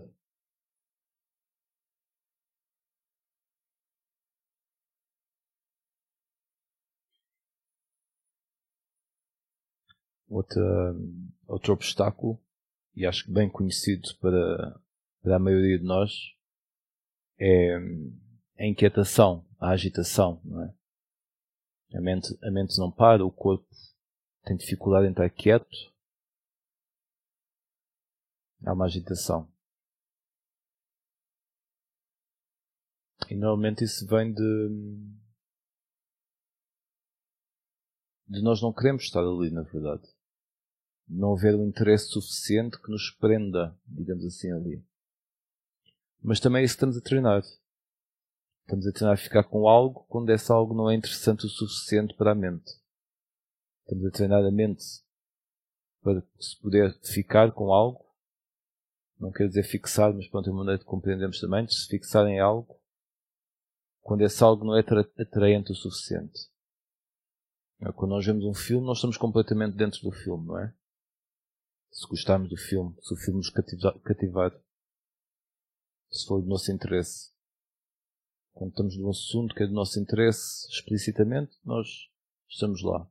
Outra, 10.28 10.62
outro 11.46 11.72
obstáculo, 11.72 12.38
e 12.94 13.06
acho 13.06 13.24
que 13.24 13.32
bem 13.32 13.48
conhecido 13.48 14.08
para, 14.20 14.78
para 15.22 15.36
a 15.36 15.38
maioria 15.38 15.78
de 15.78 15.84
nós, 15.84 16.12
é 17.38 17.76
a 18.58 18.66
inquietação, 18.66 19.46
a 19.58 19.70
agitação, 19.70 20.40
não 20.44 20.64
é? 20.64 20.74
A 21.94 22.00
mente, 22.02 22.38
a 22.42 22.50
mente 22.50 22.78
não 22.78 22.90
para, 22.90 23.24
o 23.24 23.32
corpo 23.32 23.66
tem 24.44 24.56
dificuldade 24.56 25.06
em 25.06 25.10
estar 25.10 25.30
quieto. 25.30 25.66
Há 28.66 28.74
uma 28.74 28.84
agitação. 28.84 29.50
E 33.30 33.34
normalmente 33.34 33.84
isso 33.84 34.06
vem 34.06 34.32
de, 34.32 34.68
de 38.26 38.42
nós 38.42 38.60
não 38.60 38.72
queremos 38.72 39.04
estar 39.04 39.20
ali, 39.20 39.50
na 39.50 39.62
verdade 39.62 40.17
não 41.08 41.32
haver 41.32 41.54
um 41.54 41.66
interesse 41.66 42.08
suficiente 42.08 42.80
que 42.80 42.90
nos 42.90 43.10
prenda, 43.10 43.76
digamos 43.86 44.24
assim, 44.24 44.52
ali. 44.52 44.84
Mas 46.22 46.40
também 46.40 46.62
é 46.62 46.64
isso 46.64 46.74
que 46.74 46.78
estamos 46.78 46.96
a 46.96 47.00
treinar. 47.00 47.42
Estamos 48.62 48.86
a 48.86 48.92
treinar 48.92 49.14
a 49.14 49.20
ficar 49.20 49.44
com 49.44 49.68
algo 49.68 50.04
quando 50.08 50.30
esse 50.30 50.52
algo 50.52 50.74
não 50.74 50.90
é 50.90 50.94
interessante 50.94 51.46
o 51.46 51.48
suficiente 51.48 52.14
para 52.14 52.32
a 52.32 52.34
mente. 52.34 52.70
Estamos 53.82 54.04
a 54.06 54.10
treinar 54.10 54.44
a 54.44 54.50
mente 54.50 54.84
para 56.02 56.22
se 56.38 56.60
poder 56.60 56.98
ficar 57.02 57.52
com 57.52 57.72
algo. 57.72 58.04
Não 59.18 59.32
quero 59.32 59.48
dizer 59.48 59.64
fixar, 59.64 60.12
mas 60.12 60.28
pronto, 60.28 60.48
é 60.48 60.52
uma 60.52 60.58
maneira 60.58 60.78
de 60.78 60.84
compreendermos 60.84 61.40
também, 61.40 61.64
de 61.64 61.74
se 61.74 61.88
fixar 61.88 62.26
em 62.26 62.38
algo 62.38 62.78
quando 64.08 64.22
esse 64.22 64.42
algo 64.42 64.64
não 64.64 64.74
é 64.74 64.80
atraente 64.80 65.70
o 65.70 65.74
suficiente. 65.74 66.48
Quando 67.94 68.12
nós 68.12 68.24
vemos 68.24 68.42
um 68.46 68.54
filme, 68.54 68.86
nós 68.86 68.96
estamos 68.96 69.18
completamente 69.18 69.76
dentro 69.76 70.00
do 70.00 70.10
filme, 70.10 70.46
não 70.46 70.58
é? 70.58 70.74
Se 71.90 72.06
gostarmos 72.08 72.48
do 72.48 72.56
filme, 72.56 72.94
se 73.00 73.14
o 73.14 73.16
filme 73.16 73.38
nos 73.38 73.50
cativar, 73.50 74.52
se 76.10 76.26
for 76.26 76.40
do 76.40 76.48
nosso 76.48 76.70
interesse. 76.72 77.30
Quando 78.52 78.70
estamos 78.70 78.96
num 78.96 79.10
assunto 79.10 79.54
que 79.54 79.62
é 79.62 79.66
do 79.66 79.72
nosso 79.72 80.00
interesse 80.00 80.68
explicitamente, 80.68 81.56
nós 81.64 82.08
estamos 82.48 82.82
lá. 82.82 83.08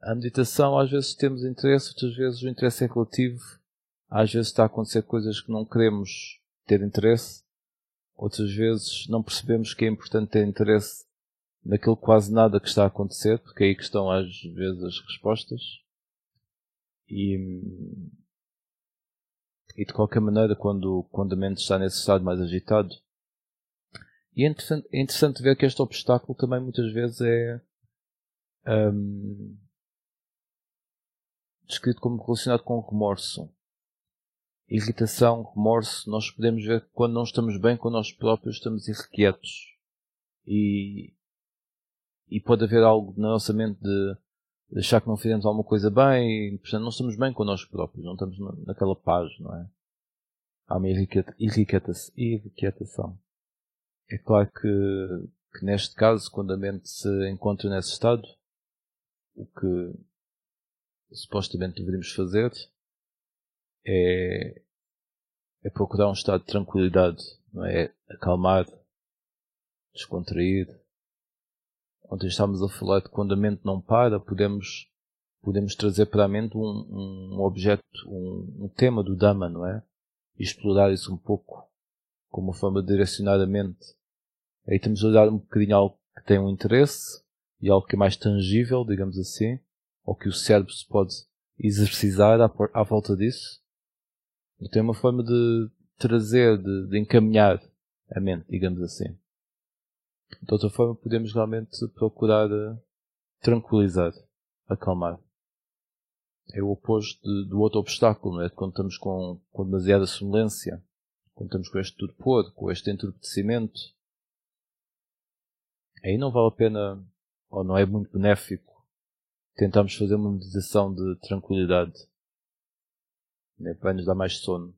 A 0.00 0.14
meditação, 0.14 0.78
às 0.78 0.90
vezes 0.90 1.14
temos 1.14 1.44
interesse, 1.44 1.88
outras 1.90 2.14
vezes 2.14 2.42
o 2.42 2.48
interesse 2.48 2.84
é 2.84 2.86
relativo. 2.86 3.42
Às 4.08 4.32
vezes 4.32 4.48
está 4.48 4.62
a 4.62 4.66
acontecer 4.66 5.02
coisas 5.02 5.40
que 5.40 5.50
não 5.50 5.64
queremos 5.64 6.40
ter 6.66 6.82
interesse. 6.82 7.42
Outras 8.14 8.54
vezes 8.54 9.08
não 9.08 9.22
percebemos 9.22 9.74
que 9.74 9.84
é 9.84 9.88
importante 9.88 10.30
ter 10.30 10.46
interesse 10.46 11.04
naquilo 11.64 11.96
quase 11.96 12.32
nada 12.32 12.60
que 12.60 12.68
está 12.68 12.84
a 12.84 12.88
acontecer, 12.88 13.38
porque 13.38 13.64
é 13.64 13.66
aí 13.68 13.74
que 13.74 13.82
estão 13.82 14.10
às 14.10 14.26
vezes 14.54 14.82
as 14.82 14.98
respostas. 15.00 15.83
E, 17.08 17.36
e 19.76 19.84
de 19.84 19.92
qualquer 19.92 20.20
maneira, 20.20 20.56
quando, 20.56 21.04
quando 21.10 21.34
a 21.34 21.36
mente 21.36 21.58
está 21.58 21.78
nesse 21.78 21.98
estado 21.98 22.24
mais 22.24 22.40
agitado, 22.40 22.90
e 24.36 24.44
é 24.44 24.48
interessante, 24.48 24.88
é 24.92 25.00
interessante 25.00 25.42
ver 25.42 25.56
que 25.56 25.64
este 25.64 25.80
obstáculo 25.80 26.34
também 26.34 26.60
muitas 26.60 26.92
vezes 26.92 27.20
é 27.20 27.60
um, 28.66 29.56
descrito 31.66 32.00
como 32.00 32.22
relacionado 32.22 32.62
com 32.62 32.80
remorso. 32.80 33.52
Irritação, 34.68 35.52
remorso, 35.54 36.10
nós 36.10 36.30
podemos 36.30 36.64
ver 36.64 36.80
que 36.80 36.90
quando 36.92 37.12
não 37.12 37.22
estamos 37.22 37.60
bem 37.60 37.76
com 37.76 37.90
nós 37.90 38.10
próprios 38.12 38.56
estamos 38.56 38.88
irrequietos. 38.88 39.72
E, 40.46 41.14
e 42.28 42.40
pode 42.40 42.64
haver 42.64 42.82
algo 42.82 43.14
na 43.16 43.28
nossa 43.28 43.52
mente 43.52 43.80
de 43.80 44.16
achar 44.76 45.00
que 45.00 45.08
não 45.08 45.16
fizemos 45.16 45.46
alguma 45.46 45.64
coisa 45.64 45.90
bem, 45.90 46.58
portanto 46.58 46.82
não 46.82 46.88
estamos 46.88 47.16
bem 47.16 47.32
connosco 47.32 47.70
próprios, 47.70 48.04
não 48.04 48.14
estamos 48.14 48.38
naquela 48.66 48.96
paz, 48.96 49.30
não 49.38 49.54
é? 49.54 49.68
Há 50.66 50.78
uma 50.78 50.88
irrequietação. 50.88 53.18
É 54.10 54.18
claro 54.18 54.50
que, 54.50 55.58
que 55.58 55.64
neste 55.64 55.94
caso, 55.94 56.30
quando 56.30 56.52
a 56.52 56.56
mente 56.56 56.88
se 56.88 57.08
encontra 57.30 57.70
nesse 57.70 57.90
estado, 57.90 58.26
o 59.34 59.46
que 59.46 59.94
supostamente 61.12 61.76
deveríamos 61.76 62.12
fazer 62.12 62.50
é, 63.86 64.62
é 65.62 65.70
procurar 65.70 66.08
um 66.08 66.14
estado 66.14 66.40
de 66.40 66.46
tranquilidade, 66.46 67.22
não 67.52 67.64
é? 67.64 67.94
Acalmar, 68.08 68.66
descontrair, 69.94 70.66
Ontem 72.10 72.26
estávamos 72.26 72.62
a 72.62 72.68
falar 72.68 73.00
de 73.00 73.08
quando 73.08 73.32
a 73.32 73.36
mente 73.36 73.62
não 73.64 73.80
para, 73.80 74.20
podemos 74.20 74.88
podemos 75.44 75.74
trazer 75.74 76.06
para 76.06 76.24
a 76.24 76.28
mente 76.28 76.56
um, 76.56 76.60
um 76.60 77.40
objeto, 77.40 77.84
um, 78.06 78.64
um, 78.64 78.68
tema 78.68 79.02
do 79.02 79.14
Dhamma, 79.14 79.48
não 79.48 79.66
é? 79.66 79.82
E 80.38 80.42
explorar 80.42 80.90
isso 80.90 81.12
um 81.12 81.18
pouco, 81.18 81.68
como 82.30 82.48
uma 82.48 82.54
forma 82.54 82.80
de 82.80 82.88
direcionar 82.88 83.38
a 83.40 83.46
mente. 83.46 83.94
Aí 84.66 84.80
temos 84.80 85.04
a 85.04 85.08
olhar 85.08 85.28
um 85.28 85.36
bocadinho 85.36 85.76
algo 85.76 85.98
que 86.16 86.24
tem 86.24 86.38
um 86.38 86.48
interesse 86.48 87.22
e 87.60 87.68
algo 87.68 87.86
que 87.86 87.94
é 87.94 87.98
mais 87.98 88.16
tangível, 88.16 88.84
digamos 88.84 89.18
assim, 89.18 89.60
ou 90.02 90.14
que 90.14 90.28
o 90.28 90.32
cérebro 90.32 90.72
se 90.72 90.86
pode 90.88 91.14
exercitar 91.58 92.40
à, 92.40 92.50
à 92.72 92.82
volta 92.82 93.14
disso. 93.14 93.60
E 94.60 94.68
tem 94.68 94.80
uma 94.80 94.94
forma 94.94 95.22
de 95.22 95.70
trazer, 95.98 96.56
de, 96.56 96.88
de 96.88 96.98
encaminhar 96.98 97.62
a 98.10 98.20
mente, 98.20 98.46
digamos 98.48 98.80
assim. 98.82 99.14
De 100.42 100.52
outra 100.52 100.70
forma, 100.70 100.94
podemos 100.94 101.32
realmente 101.32 101.86
procurar 101.88 102.50
uh, 102.50 102.78
tranquilizar, 103.40 104.12
acalmar. 104.66 105.18
É 106.52 106.62
o 106.62 106.70
oposto 106.70 107.20
de, 107.22 107.48
do 107.48 107.60
outro 107.60 107.80
obstáculo, 107.80 108.36
não 108.36 108.42
é? 108.42 108.50
Quando 108.50 108.70
estamos 108.70 108.98
com, 108.98 109.40
com 109.50 109.64
demasiada 109.64 110.06
sonolência, 110.06 110.82
quando 111.34 111.48
estamos 111.48 111.68
com 111.68 111.78
este 111.78 111.96
torpor, 111.96 112.52
com 112.54 112.70
este 112.70 112.90
entorpecimento, 112.90 113.80
aí 116.02 116.16
não 116.18 116.30
vale 116.30 116.48
a 116.48 116.52
pena, 116.56 117.04
ou 117.48 117.64
não 117.64 117.76
é 117.76 117.84
muito 117.86 118.12
benéfico, 118.12 118.86
tentarmos 119.54 119.94
fazer 119.94 120.14
uma 120.14 120.32
meditação 120.32 120.94
de 120.94 121.16
tranquilidade, 121.20 121.94
né? 123.58 123.74
para 123.74 123.94
nos 123.94 124.04
dar 124.04 124.14
mais 124.14 124.38
sono. 124.38 124.74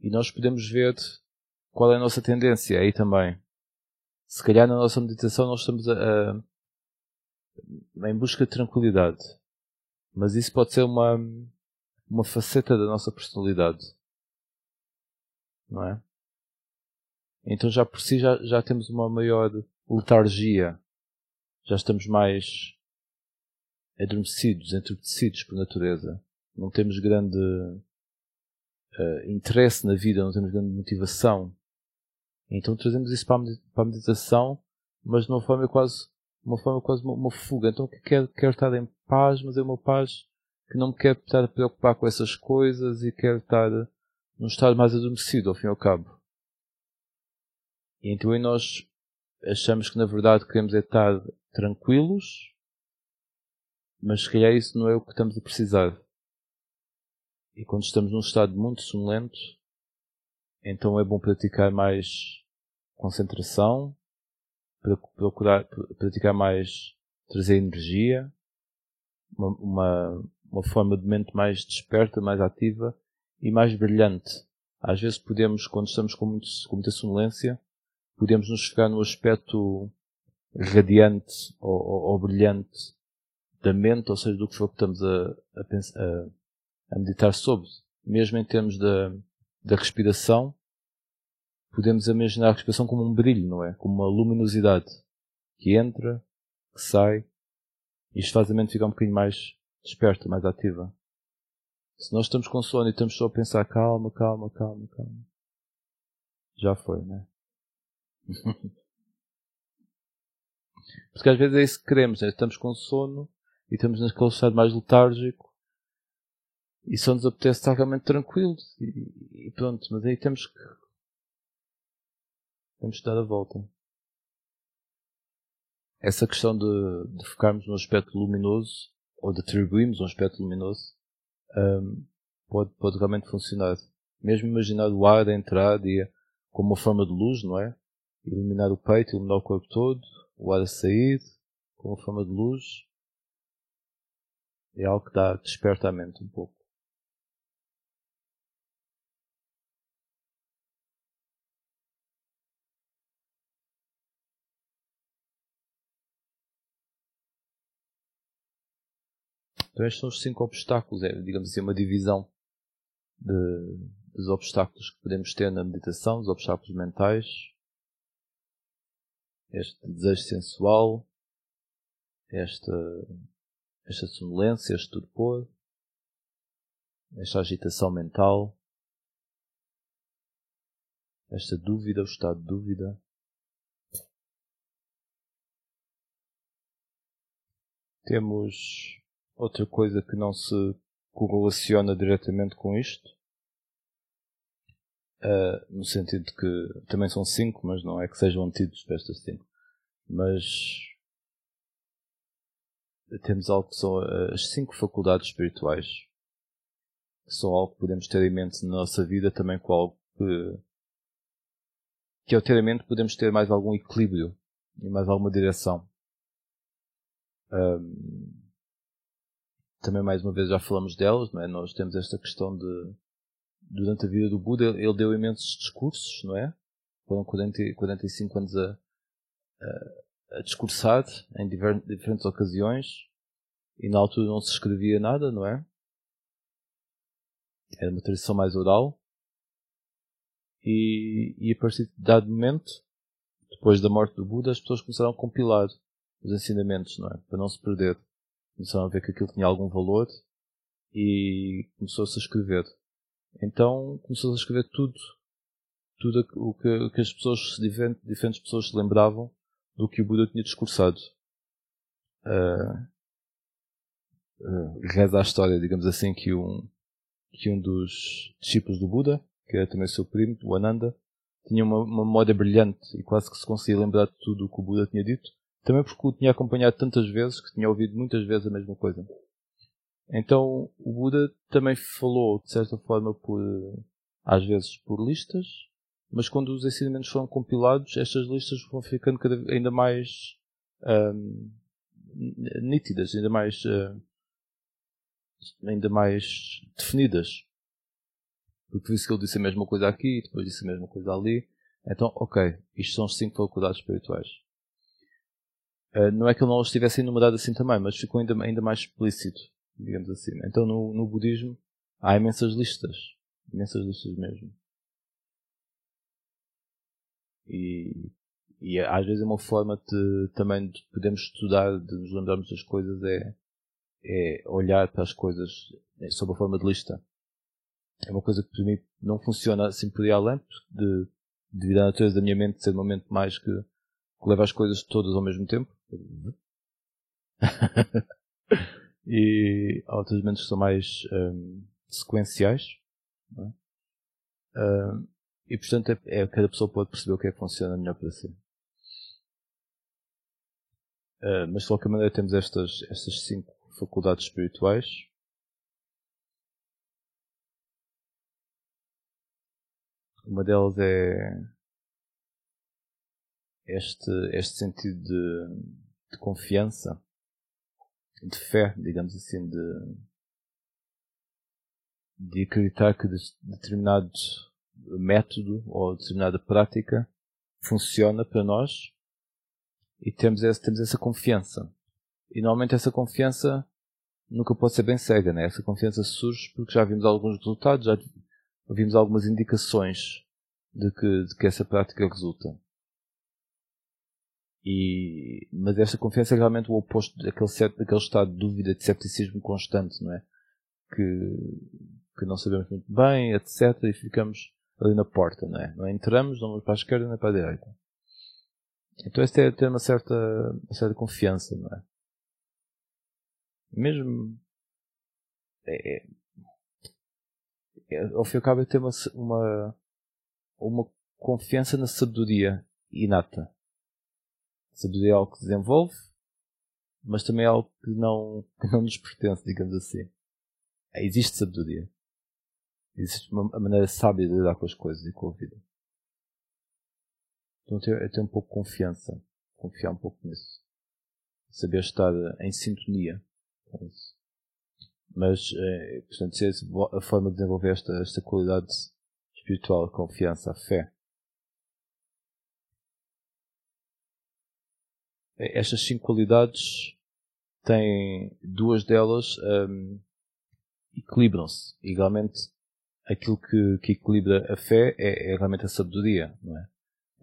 E 0.00 0.10
nós 0.10 0.30
podemos 0.30 0.68
ver 0.70 0.94
qual 1.72 1.92
é 1.92 1.96
a 1.96 2.00
nossa 2.00 2.22
tendência 2.22 2.78
aí 2.78 2.92
também. 2.92 3.40
Se 4.26 4.42
calhar 4.42 4.66
na 4.66 4.74
nossa 4.74 5.00
meditação 5.00 5.46
nós 5.46 5.60
estamos 5.60 5.88
a, 5.88 6.32
a 6.32 8.10
em 8.10 8.16
busca 8.16 8.44
de 8.44 8.50
tranquilidade. 8.50 9.22
Mas 10.14 10.34
isso 10.34 10.52
pode 10.52 10.72
ser 10.72 10.82
uma, 10.82 11.16
uma 12.08 12.24
faceta 12.24 12.76
da 12.76 12.84
nossa 12.86 13.12
personalidade. 13.12 13.94
Não 15.68 15.84
é? 15.84 16.00
Então 17.44 17.70
já 17.70 17.84
por 17.84 18.00
si 18.00 18.18
já, 18.18 18.36
já 18.44 18.62
temos 18.62 18.90
uma 18.90 19.08
maior 19.08 19.50
letargia. 19.88 20.78
Já 21.64 21.76
estamos 21.76 22.06
mais 22.06 22.76
adormecidos, 23.98 24.72
entorpecidos 24.72 25.44
por 25.44 25.56
natureza. 25.56 26.22
Não 26.56 26.70
temos 26.70 26.98
grande 26.98 27.38
uh, 27.38 29.30
interesse 29.30 29.86
na 29.86 29.94
vida, 29.94 30.22
não 30.22 30.32
temos 30.32 30.50
grande 30.50 30.70
motivação. 30.70 31.54
Então 32.50 32.76
trazemos 32.76 33.10
isso 33.10 33.26
para 33.26 33.36
a 33.76 33.84
meditação, 33.84 34.58
mas 35.04 35.24
de 35.24 35.32
uma 35.32 35.40
forma 35.40 35.68
quase 35.68 36.08
uma 36.44 36.58
forma 36.58 36.80
quase 36.80 37.02
uma, 37.02 37.14
uma 37.14 37.30
fuga. 37.30 37.68
Então 37.68 37.88
quero, 38.04 38.28
quero 38.28 38.52
estar 38.52 38.72
em 38.74 38.86
paz, 39.06 39.42
mas 39.42 39.56
é 39.56 39.62
uma 39.62 39.76
paz 39.76 40.24
que 40.68 40.78
não 40.78 40.88
me 40.88 40.94
quer 40.94 41.16
estar 41.16 41.44
a 41.44 41.48
preocupar 41.48 41.94
com 41.94 42.06
essas 42.06 42.36
coisas 42.36 43.02
e 43.02 43.12
quero 43.12 43.38
estar 43.38 43.70
num 44.38 44.46
estado 44.46 44.76
mais 44.76 44.94
adormecido, 44.94 45.48
ao 45.48 45.54
fim 45.54 45.66
e 45.66 45.70
ao 45.70 45.76
cabo. 45.76 46.20
E 48.02 48.12
então 48.12 48.30
aí 48.30 48.38
nós 48.38 48.86
achamos 49.44 49.90
que 49.90 49.98
na 49.98 50.06
verdade 50.06 50.46
queremos 50.46 50.74
é 50.74 50.78
estar 50.78 51.20
tranquilos, 51.52 52.52
mas 54.00 54.22
se 54.22 54.30
calhar 54.30 54.52
isso 54.52 54.78
não 54.78 54.88
é 54.88 54.94
o 54.94 55.00
que 55.00 55.10
estamos 55.10 55.36
a 55.36 55.40
precisar. 55.40 56.00
E 57.54 57.64
quando 57.64 57.84
estamos 57.84 58.12
num 58.12 58.20
estado 58.20 58.54
muito 58.54 58.82
sonolento, 58.82 59.38
então 60.68 60.98
é 60.98 61.04
bom 61.04 61.20
praticar 61.20 61.70
mais 61.70 62.42
concentração, 62.96 63.94
procurar 65.14 65.64
praticar 65.96 66.34
mais, 66.34 66.96
trazer 67.28 67.56
energia, 67.56 68.28
uma, 69.38 69.48
uma, 69.58 70.24
uma 70.50 70.62
forma 70.64 70.96
de 70.96 71.06
mente 71.06 71.34
mais 71.36 71.64
desperta, 71.64 72.20
mais 72.20 72.40
ativa 72.40 72.96
e 73.40 73.52
mais 73.52 73.76
brilhante. 73.76 74.44
Às 74.80 75.00
vezes 75.00 75.18
podemos, 75.18 75.68
quando 75.68 75.86
estamos 75.86 76.16
com, 76.16 76.26
muito, 76.26 76.48
com 76.68 76.76
muita 76.76 76.90
sonolência, 76.90 77.60
podemos 78.16 78.50
nos 78.50 78.66
ficar 78.68 78.88
no 78.88 79.00
aspecto 79.00 79.88
radiante 80.58 81.54
ou, 81.60 81.80
ou, 81.80 82.02
ou, 82.10 82.18
brilhante 82.18 82.92
da 83.62 83.72
mente, 83.72 84.10
ou 84.10 84.16
seja, 84.16 84.36
do 84.36 84.48
que 84.48 84.56
for 84.56 84.68
que 84.68 84.74
estamos 84.74 85.00
a, 85.00 85.36
a, 85.56 85.64
pensar, 85.64 86.00
a, 86.00 86.26
a 86.96 86.98
meditar 86.98 87.32
sobre. 87.32 87.68
Mesmo 88.04 88.36
em 88.38 88.44
termos 88.44 88.78
da, 88.78 89.12
da 89.62 89.76
respiração, 89.76 90.54
podemos 91.76 92.08
imaginar 92.08 92.48
a 92.48 92.52
respiração 92.52 92.86
como 92.86 93.04
um 93.04 93.12
brilho, 93.12 93.46
não 93.46 93.62
é? 93.62 93.74
Como 93.74 93.94
uma 93.94 94.08
luminosidade 94.08 94.86
que 95.58 95.76
entra, 95.76 96.24
que 96.74 96.80
sai, 96.80 97.22
e 98.14 98.20
isto 98.20 98.32
faz 98.32 98.50
a 98.50 98.54
mente 98.54 98.72
ficar 98.72 98.86
um 98.86 98.90
bocadinho 98.90 99.14
mais 99.14 99.54
desperta, 99.84 100.26
mais 100.26 100.42
ativa. 100.46 100.90
Se 101.98 102.14
nós 102.14 102.24
estamos 102.26 102.48
com 102.48 102.62
sono 102.62 102.88
e 102.88 102.92
estamos 102.92 103.14
só 103.14 103.26
a 103.26 103.30
pensar 103.30 103.62
calma, 103.66 104.10
calma, 104.10 104.48
calma, 104.48 104.88
calma, 104.88 105.26
já 106.56 106.74
foi, 106.74 107.02
né? 107.04 107.26
Porque 111.12 111.28
às 111.28 111.38
vezes 111.38 111.56
é 111.56 111.62
isso 111.62 111.78
que 111.80 111.86
queremos, 111.86 112.22
né? 112.22 112.28
estamos 112.28 112.56
com 112.56 112.74
sono 112.74 113.28
e 113.70 113.74
estamos 113.74 114.00
naquele 114.00 114.30
estado 114.30 114.54
mais 114.54 114.72
letárgico 114.72 115.52
e 116.86 116.96
só 116.96 117.12
nos 117.12 117.26
apetece 117.26 117.60
estar 117.60 117.74
realmente 117.74 118.04
tranquilos 118.04 118.74
e, 118.80 119.46
e 119.46 119.50
pronto, 119.50 119.86
mas 119.90 120.04
aí 120.04 120.16
temos 120.16 120.46
que 120.46 120.85
temos 122.78 122.98
de 122.98 123.04
dar 123.04 123.18
a 123.18 123.22
volta. 123.22 123.58
Essa 126.00 126.26
questão 126.26 126.56
de, 126.56 127.16
de 127.16 127.26
focarmos 127.26 127.66
no 127.66 127.74
aspecto 127.74 128.16
luminoso, 128.18 128.90
ou 129.18 129.32
de 129.32 129.40
atribuirmos 129.40 130.00
um 130.00 130.04
aspecto 130.04 130.42
luminoso, 130.42 130.94
um, 131.56 132.06
pode, 132.48 132.70
pode 132.74 132.98
realmente 132.98 133.28
funcionar. 133.28 133.76
Mesmo 134.22 134.48
imaginar 134.48 134.88
o 134.88 135.06
ar 135.06 135.28
a 135.28 135.34
entrar 135.34 135.84
e, 135.84 136.08
como 136.50 136.70
uma 136.70 136.76
forma 136.76 137.04
de 137.04 137.12
luz, 137.12 137.42
não 137.42 137.58
é? 137.58 137.74
Iluminar 138.24 138.70
o 138.70 138.76
peito, 138.76 139.12
iluminar 139.12 139.38
o 139.38 139.42
corpo 139.42 139.66
todo, 139.68 140.00
o 140.36 140.52
ar 140.52 140.60
a 140.60 140.66
sair, 140.66 141.20
como 141.76 141.94
uma 141.94 142.04
forma 142.04 142.24
de 142.24 142.30
luz, 142.30 142.62
é 144.76 144.84
algo 144.84 145.06
que 145.06 145.12
dá, 145.12 145.34
desperta 145.36 145.88
a 145.88 145.92
mente 145.92 146.22
um 146.22 146.28
pouco. 146.28 146.55
Então 159.76 159.84
estes 159.84 160.00
são 160.00 160.08
os 160.08 160.22
cinco 160.22 160.42
obstáculos, 160.42 161.02
é, 161.02 161.12
digamos 161.20 161.50
assim, 161.50 161.60
uma 161.60 161.74
divisão 161.74 162.26
de, 163.18 163.76
dos 164.14 164.26
obstáculos 164.28 164.88
que 164.88 165.02
podemos 165.02 165.34
ter 165.34 165.52
na 165.52 165.62
meditação, 165.62 166.18
os 166.18 166.28
obstáculos 166.28 166.74
mentais, 166.74 167.26
este 169.50 169.86
desejo 169.86 170.22
sensual, 170.22 171.06
esta, 172.30 172.72
esta 173.84 174.06
sonolência, 174.06 174.74
este 174.74 174.92
torpor, 174.92 175.46
esta 177.18 177.40
agitação 177.40 177.90
mental, 177.90 178.56
esta 181.30 181.54
dúvida, 181.54 182.00
o 182.00 182.04
estado 182.04 182.40
de 182.40 182.46
dúvida. 182.46 182.98
Temos 188.06 189.04
Outra 189.36 189.66
coisa 189.66 190.00
que 190.00 190.16
não 190.16 190.32
se 190.32 190.54
correlaciona 191.12 191.94
diretamente 191.94 192.56
com 192.56 192.76
isto, 192.76 193.06
uh, 195.22 195.76
no 195.76 195.84
sentido 195.84 196.24
que 196.32 196.86
também 196.88 197.08
são 197.08 197.24
cinco, 197.24 197.66
mas 197.66 197.84
não 197.84 198.00
é 198.00 198.08
que 198.08 198.16
sejam 198.16 198.44
antídotos 198.44 198.82
para 198.84 198.96
estas 198.96 199.20
cinco. 199.20 199.46
Mas 200.08 200.42
temos 203.22 203.48
algo 203.50 203.68
que 203.68 203.76
são 203.76 203.98
as 204.32 204.50
cinco 204.50 204.74
faculdades 204.74 205.28
espirituais, 205.28 205.86
que 207.24 207.34
são 207.34 207.50
algo 207.50 207.74
que 207.74 207.80
podemos 207.80 208.08
ter 208.08 208.22
em 208.22 208.30
mente 208.30 208.64
na 208.64 208.76
nossa 208.76 209.04
vida 209.04 209.30
também 209.30 209.58
com 209.58 209.72
algo 209.72 209.98
que, 210.16 210.58
que 212.26 212.34
ao 212.34 212.42
ter 212.42 212.56
em 212.56 212.64
mente 212.64 212.84
podemos 212.84 213.14
ter 213.16 213.30
mais 213.30 213.50
algum 213.50 213.74
equilíbrio 213.74 214.36
e 214.82 214.88
mais 214.88 215.08
alguma 215.08 215.30
direção. 215.30 215.88
Um, 217.52 218.25
também 219.86 220.02
mais 220.02 220.24
uma 220.24 220.32
vez 220.32 220.48
já 220.48 220.58
falamos 220.58 220.96
delas, 220.96 221.30
não 221.30 221.40
é? 221.40 221.46
Nós 221.46 221.72
temos 221.72 221.94
esta 221.94 222.18
questão 222.18 222.56
de 222.56 222.92
durante 223.70 224.04
a 224.04 224.08
vida 224.08 224.28
do 224.28 224.38
Buda 224.38 224.64
ele 224.70 224.96
deu 224.96 225.14
imensos 225.14 225.56
discursos, 225.56 226.22
não 226.24 226.36
é? 226.36 226.52
Foram 227.06 227.24
40, 227.24 227.74
45 227.74 228.38
anos 228.38 228.56
a, 228.56 228.78
a, 229.62 230.38
a 230.38 230.42
discursar 230.42 231.04
em 231.38 231.48
diferentes 231.48 232.24
ocasiões 232.24 233.06
e 233.78 233.88
na 233.88 233.98
altura 233.98 234.26
não 234.26 234.40
se 234.40 234.50
escrevia 234.52 234.98
nada, 234.98 235.30
não 235.30 235.46
é? 235.46 235.64
Era 237.78 237.92
uma 237.92 238.00
tradição 238.00 238.34
mais 238.34 238.56
oral. 238.56 238.98
E, 240.64 241.36
e 241.38 241.52
a 241.52 241.60
partir 241.60 241.86
de 241.86 241.92
dado 241.96 242.28
momento, 242.28 242.72
depois 243.50 243.80
da 243.80 243.88
morte 243.88 244.16
do 244.16 244.24
Buda, 244.24 244.50
as 244.50 244.58
pessoas 244.58 244.80
começaram 244.80 245.10
a 245.10 245.14
compilar 245.16 245.68
os 246.22 246.32
ensinamentos, 246.32 246.98
não 246.98 247.08
é? 247.08 247.16
Para 247.28 247.38
não 247.38 247.48
se 247.48 247.60
perder 247.60 247.96
Começaram 248.56 248.86
a 248.86 248.88
ver 248.88 249.02
que 249.02 249.10
aquilo 249.10 249.32
tinha 249.32 249.46
algum 249.46 249.68
valor 249.68 250.08
e 250.92 251.68
começou-se 251.76 252.18
a 252.18 252.22
escrever. 252.22 252.64
Então 253.42 253.98
começou-se 254.02 254.40
a 254.40 254.42
escrever 254.42 254.68
tudo, 254.72 254.94
tudo 255.98 256.26
o 256.36 256.54
que, 256.54 256.90
que 256.90 257.00
as 257.02 257.12
pessoas, 257.12 257.38
diferentes, 257.60 258.02
diferentes 258.02 258.40
pessoas 258.40 258.68
se 258.68 258.76
lembravam 258.76 259.30
do 259.76 259.88
que 259.88 260.00
o 260.00 260.06
Buda 260.06 260.26
tinha 260.26 260.42
discursado. 260.42 260.98
Uh, 262.24 262.88
uh, 264.40 264.80
reza 264.84 265.18
a 265.18 265.22
história, 265.22 265.60
digamos 265.60 265.86
assim, 265.86 266.14
que 266.14 266.32
um, 266.32 266.66
que 267.32 267.50
um 267.50 267.60
dos 267.60 268.34
discípulos 268.40 268.80
do 268.80 268.88
Buda, 268.88 269.22
que 269.48 269.56
era 269.56 269.66
também 269.66 269.86
seu 269.86 270.04
primo, 270.04 270.36
o 270.42 270.54
Ananda, 270.56 270.96
tinha 271.46 271.62
uma, 271.62 271.84
uma 271.84 272.04
memória 272.04 272.34
brilhante 272.34 272.98
e 272.98 273.02
quase 273.02 273.30
que 273.30 273.36
se 273.36 273.46
conseguia 273.46 273.78
lembrar 273.78 274.06
de 274.06 274.14
tudo 274.20 274.46
o 274.46 274.48
que 274.48 274.60
o 274.60 274.64
Buda 274.64 274.86
tinha 274.86 275.04
dito, 275.04 275.30
também 275.66 275.82
porque 275.82 276.06
o 276.06 276.12
tinha 276.12 276.30
acompanhado 276.30 276.76
tantas 276.76 277.10
vezes 277.10 277.40
que 277.40 277.52
tinha 277.52 277.68
ouvido 277.68 277.96
muitas 277.96 278.24
vezes 278.24 278.46
a 278.46 278.50
mesma 278.50 278.76
coisa. 278.76 279.04
Então 280.08 280.70
o 280.78 280.92
Buda 280.92 281.28
também 281.50 281.74
falou, 281.74 282.40
de 282.40 282.52
certa 282.52 282.78
forma, 282.78 283.12
por, 283.12 283.42
às 284.24 284.46
vezes 284.46 284.76
por 284.78 285.04
listas, 285.04 285.44
mas 286.08 286.28
quando 286.28 286.50
os 286.50 286.64
ensinamentos 286.64 287.08
foram 287.08 287.26
compilados, 287.26 287.96
estas 287.96 288.28
listas 288.28 288.60
vão 288.70 288.80
ficando 288.80 289.18
ainda 289.50 289.72
mais 289.72 290.38
um, 290.84 291.50
nítidas, 292.62 293.12
ainda 293.16 293.28
mais 293.28 293.64
uh, 293.64 294.00
ainda 295.66 295.88
mais 295.88 296.62
definidas. 296.78 297.44
Porque 298.70 298.94
isso 298.94 299.08
que 299.08 299.12
ele 299.12 299.20
disse 299.20 299.38
a 299.38 299.42
mesma 299.42 299.66
coisa 299.66 299.88
aqui, 299.88 300.22
depois 300.22 300.46
disse 300.46 300.64
a 300.64 300.70
mesma 300.70 300.86
coisa 300.86 301.12
ali. 301.12 301.48
Então, 301.84 302.12
ok, 302.14 302.56
isto 302.76 302.94
são 302.94 303.04
as 303.06 303.16
cinco 303.16 303.36
faculdades 303.36 303.80
espirituais. 303.80 304.45
Uh, 305.96 306.12
não 306.12 306.28
é 306.28 306.34
que 306.34 306.42
ele 306.42 306.50
não 306.50 306.60
os 306.60 306.70
tivesse 306.70 307.00
enumerado 307.00 307.36
assim 307.36 307.54
também, 307.54 307.80
mas 307.80 307.96
ficou 307.96 308.20
ainda, 308.20 308.34
ainda 308.44 308.60
mais 308.60 308.80
explícito, 308.80 309.40
digamos 309.78 310.10
assim. 310.10 310.32
Então, 310.44 310.66
no, 310.66 310.92
no 310.92 311.06
budismo, 311.06 311.56
há 312.00 312.14
imensas 312.14 312.52
listas. 312.52 312.94
Imensas 313.50 313.82
listas 313.86 314.14
mesmo. 314.14 314.52
E, 317.48 318.10
e 318.60 318.78
às 318.78 319.06
vezes 319.06 319.22
é 319.22 319.24
uma 319.24 319.38
forma 319.38 319.80
de 319.88 320.28
também 320.34 320.68
de 320.68 320.82
podermos 320.92 321.22
estudar, 321.22 321.78
de 321.78 321.94
nos 321.94 322.12
lembrarmos 322.12 322.50
das 322.50 322.62
coisas, 322.62 323.02
é, 323.02 323.34
é 324.04 324.42
olhar 324.46 324.88
para 324.88 325.02
as 325.02 325.14
coisas 325.14 325.50
sob 326.10 326.32
a 326.32 326.36
forma 326.36 326.58
de 326.58 326.66
lista. 326.66 327.02
É 328.06 328.10
uma 328.10 328.20
coisa 328.20 328.42
que 328.42 328.50
para 328.50 328.64
mim 328.64 328.78
não 329.00 329.18
funciona 329.18 329.68
assim 329.68 329.88
por 329.88 330.04
ir 330.04 330.10
além, 330.10 330.38
de, 330.70 331.08
devido 331.50 331.78
à 331.78 331.84
natureza 331.86 332.16
da 332.16 332.20
minha 332.20 332.36
mente 332.36 332.62
ser 332.62 332.72
uma 332.72 332.84
mente 332.84 333.06
mais 333.08 333.38
que, 333.38 333.50
que 333.50 334.28
leva 334.28 334.44
as 334.44 334.52
coisas 334.52 334.82
todas 334.82 335.14
ao 335.14 335.22
mesmo 335.22 335.46
tempo. 335.46 335.75
e 339.06 339.84
há 339.86 339.96
outras 339.96 340.22
mentes 340.22 340.42
que 340.42 340.48
são 340.48 340.58
mais 340.58 341.06
um, 341.12 341.64
sequenciais. 341.88 342.62
É? 343.38 343.42
Um, 344.58 345.06
e 345.48 345.58
portanto 345.58 345.90
é, 345.90 345.98
é, 346.06 346.26
cada 346.26 346.48
pessoa 346.48 346.70
pode 346.70 346.90
perceber 346.90 347.12
o 347.12 347.18
que 347.18 347.28
é 347.28 347.32
que 347.32 347.38
funciona 347.38 347.76
melhor 347.76 347.94
para 347.94 348.10
si. 348.10 348.26
Uh, 351.22 351.46
mas 351.52 351.62
de 351.62 351.68
qualquer 351.68 351.88
maneira 351.88 352.12
temos 352.12 352.32
estas, 352.32 352.82
estas 352.90 353.26
cinco 353.26 353.54
faculdades 353.78 354.24
espirituais. 354.24 354.86
Uma 360.24 360.42
delas 360.42 360.76
é 360.78 361.55
este, 363.66 364.10
este 364.32 364.58
sentido 364.58 365.02
de, 365.02 365.62
de 366.12 366.18
confiança, 366.18 367.00
de 368.22 368.38
fé, 368.38 368.74
digamos 368.76 369.14
assim, 369.14 369.48
de, 369.48 369.96
de 372.18 372.42
acreditar 372.42 372.94
que 372.94 373.08
determinado 373.42 374.10
método 374.98 375.62
ou 375.66 375.96
determinada 375.96 376.38
prática 376.38 377.08
funciona 377.60 378.24
para 378.24 378.44
nós 378.44 378.92
e 380.00 380.12
temos 380.12 380.42
essa, 380.42 380.60
temos 380.62 380.80
essa 380.80 380.98
confiança. 380.98 381.70
E 382.30 382.40
normalmente 382.40 382.74
essa 382.74 382.92
confiança 382.92 383.66
nunca 384.28 384.54
pode 384.54 384.74
ser 384.74 384.82
bem 384.82 384.98
cega, 384.98 385.32
né? 385.32 385.44
Essa 385.44 385.62
confiança 385.62 386.02
surge 386.02 386.52
porque 386.54 386.72
já 386.72 386.84
vimos 386.84 387.04
alguns 387.04 387.38
resultados, 387.38 387.86
já 387.86 387.98
vimos 388.68 388.94
algumas 388.94 389.24
indicações 389.26 390.24
de 390.74 390.90
que, 390.90 391.24
de 391.24 391.36
que 391.36 391.46
essa 391.46 391.64
prática 391.64 392.06
resulta. 392.06 392.56
E, 394.66 395.46
mas 395.52 395.78
esta 395.78 395.96
confiança 395.96 396.34
é 396.34 396.38
realmente 396.38 396.70
o 396.70 396.74
oposto 396.74 397.16
daquele, 397.18 397.70
daquele 397.78 398.00
estado 398.00 398.32
de 398.32 398.38
dúvida, 398.38 398.74
de 398.74 398.82
cepticismo 398.82 399.40
constante, 399.40 400.02
não 400.02 400.12
é? 400.12 400.22
Que, 400.92 401.36
que 402.18 402.26
não 402.26 402.36
sabemos 402.36 402.68
muito 402.68 402.92
bem, 402.92 403.32
etc. 403.32 403.80
E 403.84 403.92
ficamos 403.92 404.52
ali 404.80 404.94
na 404.94 405.04
porta, 405.04 405.46
não 405.46 405.60
é? 405.60 405.72
Não 405.76 405.88
entramos, 405.88 406.40
não 406.40 406.48
vamos 406.48 406.64
para 406.64 406.74
a 406.74 406.76
esquerda 406.76 407.08
nem 407.08 407.16
para 407.16 407.28
a 407.28 407.32
direita. 407.32 407.66
Então 409.04 409.22
este 409.22 409.40
é 409.40 409.52
ter 409.52 409.68
uma 409.68 409.78
certa, 409.78 410.14
uma 410.14 410.74
certa 410.74 410.94
confiança, 410.94 411.54
não 411.56 411.68
é? 411.68 411.82
mesmo 413.76 414.38
é, 415.66 415.96
é, 415.96 416.06
é, 417.90 418.04
ao 418.14 418.24
fim 418.24 418.36
e 418.36 418.38
ao 418.38 418.42
cabo 418.42 418.62
é 418.62 418.64
ter 418.64 418.78
uma, 418.78 418.90
uma, 419.14 419.76
uma 420.58 420.90
confiança 421.18 421.76
na 421.76 421.86
sabedoria 421.86 422.64
inata. 422.90 423.50
Sabedoria 424.76 425.10
é 425.10 425.14
algo 425.14 425.32
que 425.32 425.40
desenvolve, 425.40 425.96
mas 427.02 427.24
também 427.24 427.44
é 427.44 427.48
algo 427.48 427.72
que 427.82 427.90
não, 427.90 428.44
que 428.60 428.68
não 428.70 428.82
nos 428.82 428.96
pertence, 428.96 429.44
digamos 429.44 429.74
assim. 429.74 430.08
É, 430.94 431.04
existe 431.04 431.38
sabedoria. 431.38 431.90
Existe 432.94 433.32
uma, 433.32 433.48
maneira 433.58 433.88
sábia 433.88 434.28
de 434.28 434.32
lidar 434.32 434.54
com 434.54 434.64
as 434.64 434.74
coisas 434.74 435.04
e 435.04 435.12
com 435.12 435.28
a 435.28 435.32
vida. 435.32 435.56
Então 437.64 437.78
é 437.94 438.08
ter 438.08 438.20
um 438.20 438.28
pouco 438.28 438.48
de 438.48 438.54
confiança. 438.54 439.20
Confiar 439.56 439.90
um 439.90 439.96
pouco 439.96 440.18
nisso. 440.22 440.62
Saber 441.50 441.80
estar 441.80 442.12
em 442.40 442.52
sintonia 442.52 443.20
mas, 445.14 445.50
é, 445.56 446.02
portanto, 446.02 446.36
a 446.94 447.00
forma 447.00 447.30
de 447.30 447.36
desenvolver 447.36 447.72
esta, 447.72 447.92
esta 448.02 448.20
qualidade 448.20 448.66
espiritual, 449.34 449.84
a 449.84 449.90
confiança, 449.90 450.50
a 450.50 450.54
fé. 450.54 450.76
É, 450.76 450.92
estas 455.38 455.82
cinco 455.82 456.04
qualidades 456.04 456.94
têm 457.64 458.30
duas 458.42 458.84
delas 458.84 459.36
um, 459.38 459.98
equilibram-se. 460.96 461.74
Igualmente, 461.82 462.48
aquilo 463.06 463.36
que, 463.36 463.78
que, 463.82 463.92
equilibra 463.92 464.52
a 464.52 464.56
fé 464.56 464.94
é, 464.98 465.32
é, 465.32 465.36
realmente 465.36 465.66
a 465.66 465.68
sabedoria, 465.68 466.34
não 466.42 466.56
é? 466.58 466.68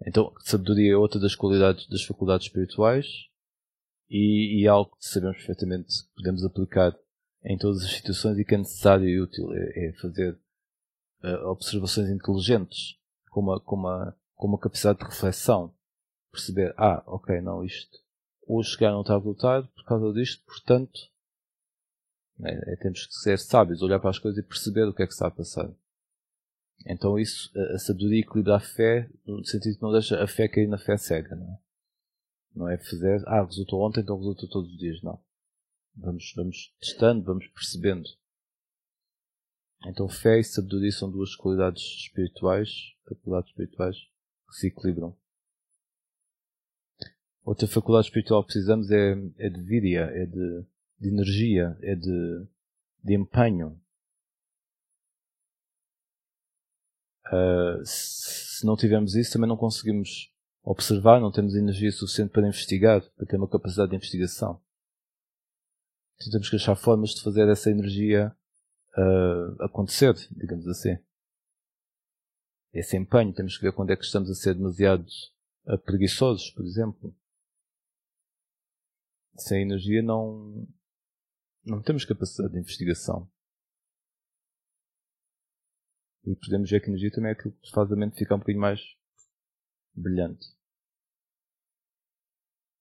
Então, 0.06 0.32
sabedoria 0.40 0.92
é 0.92 0.96
outra 0.96 1.20
das 1.20 1.34
qualidades 1.34 1.86
das 1.88 2.02
faculdades 2.02 2.46
espirituais 2.46 3.06
e, 4.10 4.60
e 4.60 4.66
é 4.66 4.68
algo 4.68 4.96
que 4.96 5.06
sabemos 5.06 5.36
perfeitamente 5.36 6.02
que 6.02 6.14
podemos 6.16 6.44
aplicar 6.44 6.96
em 7.44 7.56
todas 7.56 7.84
as 7.84 7.92
situações 7.92 8.38
e 8.38 8.44
que 8.44 8.54
é 8.54 8.58
necessário 8.58 9.08
e 9.08 9.20
útil. 9.20 9.52
É, 9.52 9.88
é 9.88 9.92
fazer 9.94 10.38
uh, 11.22 11.48
observações 11.48 12.10
inteligentes, 12.10 12.98
com 13.30 13.40
uma, 13.40 13.60
com, 13.60 13.76
uma, 13.76 14.16
com 14.34 14.46
uma 14.48 14.58
capacidade 14.58 14.98
de 14.98 15.04
reflexão. 15.04 15.72
Perceber, 16.32 16.74
ah, 16.76 17.02
ok, 17.06 17.40
não, 17.40 17.64
isto. 17.64 18.03
Hoje 18.46 18.70
chegar 18.70 18.92
não 18.92 19.00
está 19.00 19.16
a 19.16 19.20
por 19.20 19.84
causa 19.86 20.12
disto, 20.12 20.44
portanto, 20.44 21.00
é, 22.42 22.72
é, 22.72 22.76
temos 22.76 23.06
que 23.06 23.14
ser 23.14 23.38
sábios, 23.38 23.82
olhar 23.82 24.00
para 24.00 24.10
as 24.10 24.18
coisas 24.18 24.42
e 24.42 24.46
perceber 24.46 24.84
o 24.84 24.94
que 24.94 25.02
é 25.02 25.06
que 25.06 25.12
está 25.12 25.28
a 25.28 25.30
passar. 25.30 25.70
Então 26.86 27.18
isso, 27.18 27.50
a, 27.56 27.74
a 27.74 27.78
sabedoria 27.78 28.20
equilibra 28.20 28.56
a 28.56 28.60
fé, 28.60 29.08
no 29.26 29.44
sentido 29.44 29.76
que 29.76 29.82
não 29.82 29.92
deixa 29.92 30.22
a 30.22 30.26
fé 30.26 30.48
cair 30.48 30.68
na 30.68 30.78
fé 30.78 30.96
cega, 30.96 31.34
não 31.34 31.52
é? 31.52 31.58
Não 32.54 32.68
é 32.68 32.78
fazer, 32.78 33.22
ah, 33.26 33.44
resultou 33.44 33.80
ontem, 33.80 34.00
então 34.00 34.16
resulta 34.16 34.46
todos 34.48 34.70
os 34.70 34.78
dias. 34.78 35.02
Não. 35.02 35.20
Vamos, 35.96 36.32
vamos 36.36 36.74
testando, 36.80 37.24
vamos 37.24 37.46
percebendo. 37.48 38.08
Então 39.86 40.08
fé 40.08 40.38
e 40.38 40.44
sabedoria 40.44 40.92
são 40.92 41.10
duas 41.10 41.34
qualidades 41.34 41.82
espirituais, 41.82 42.70
faculdades 43.08 43.50
espirituais, 43.50 43.96
que 44.48 44.54
se 44.56 44.66
equilibram. 44.68 45.16
Outra 47.44 47.68
faculdade 47.68 48.06
espiritual 48.06 48.42
que 48.42 48.52
precisamos 48.52 48.90
é, 48.90 49.12
é 49.38 49.50
de 49.50 49.60
viria, 49.60 50.04
é 50.04 50.24
de, 50.24 50.64
de 50.98 51.08
energia, 51.08 51.76
é 51.82 51.94
de, 51.94 52.46
de 53.02 53.14
empenho. 53.14 53.78
Uh, 57.26 57.84
se 57.84 58.64
não 58.64 58.76
tivermos 58.76 59.14
isso, 59.14 59.32
também 59.34 59.48
não 59.48 59.58
conseguimos 59.58 60.32
observar, 60.62 61.20
não 61.20 61.30
temos 61.30 61.54
energia 61.54 61.92
suficiente 61.92 62.30
para 62.30 62.48
investigar, 62.48 63.02
para 63.10 63.26
ter 63.26 63.36
uma 63.36 63.48
capacidade 63.48 63.90
de 63.90 63.96
investigação. 63.96 64.58
Então 66.16 66.32
temos 66.32 66.48
que 66.48 66.56
achar 66.56 66.74
formas 66.74 67.10
de 67.10 67.22
fazer 67.22 67.46
essa 67.48 67.70
energia 67.70 68.34
uh, 68.96 69.62
acontecer, 69.62 70.14
digamos 70.30 70.66
assim. 70.66 70.96
Esse 72.72 72.96
empenho, 72.96 73.34
temos 73.34 73.58
que 73.58 73.64
ver 73.64 73.72
quando 73.72 73.90
é 73.90 73.96
que 73.96 74.04
estamos 74.04 74.30
a 74.30 74.34
ser 74.34 74.54
demasiado 74.54 75.06
uh, 75.66 75.78
preguiçosos, 75.78 76.50
por 76.50 76.64
exemplo. 76.64 77.14
Sem 79.36 79.62
energia 79.62 80.02
não, 80.02 80.66
não 81.64 81.82
temos 81.82 82.04
capacidade 82.04 82.52
de 82.52 82.60
investigação. 82.60 83.30
E 86.24 86.34
podemos 86.36 86.70
ver 86.70 86.80
que 86.80 86.86
a 86.86 86.88
energia 86.88 87.10
também 87.10 87.30
é 87.30 87.32
aquilo 87.32 87.52
que 87.60 87.70
faz 87.70 87.90
a 87.92 87.96
mente 87.96 88.16
ficar 88.16 88.36
um 88.36 88.38
bocadinho 88.38 88.60
mais 88.60 88.80
brilhante. 89.92 90.46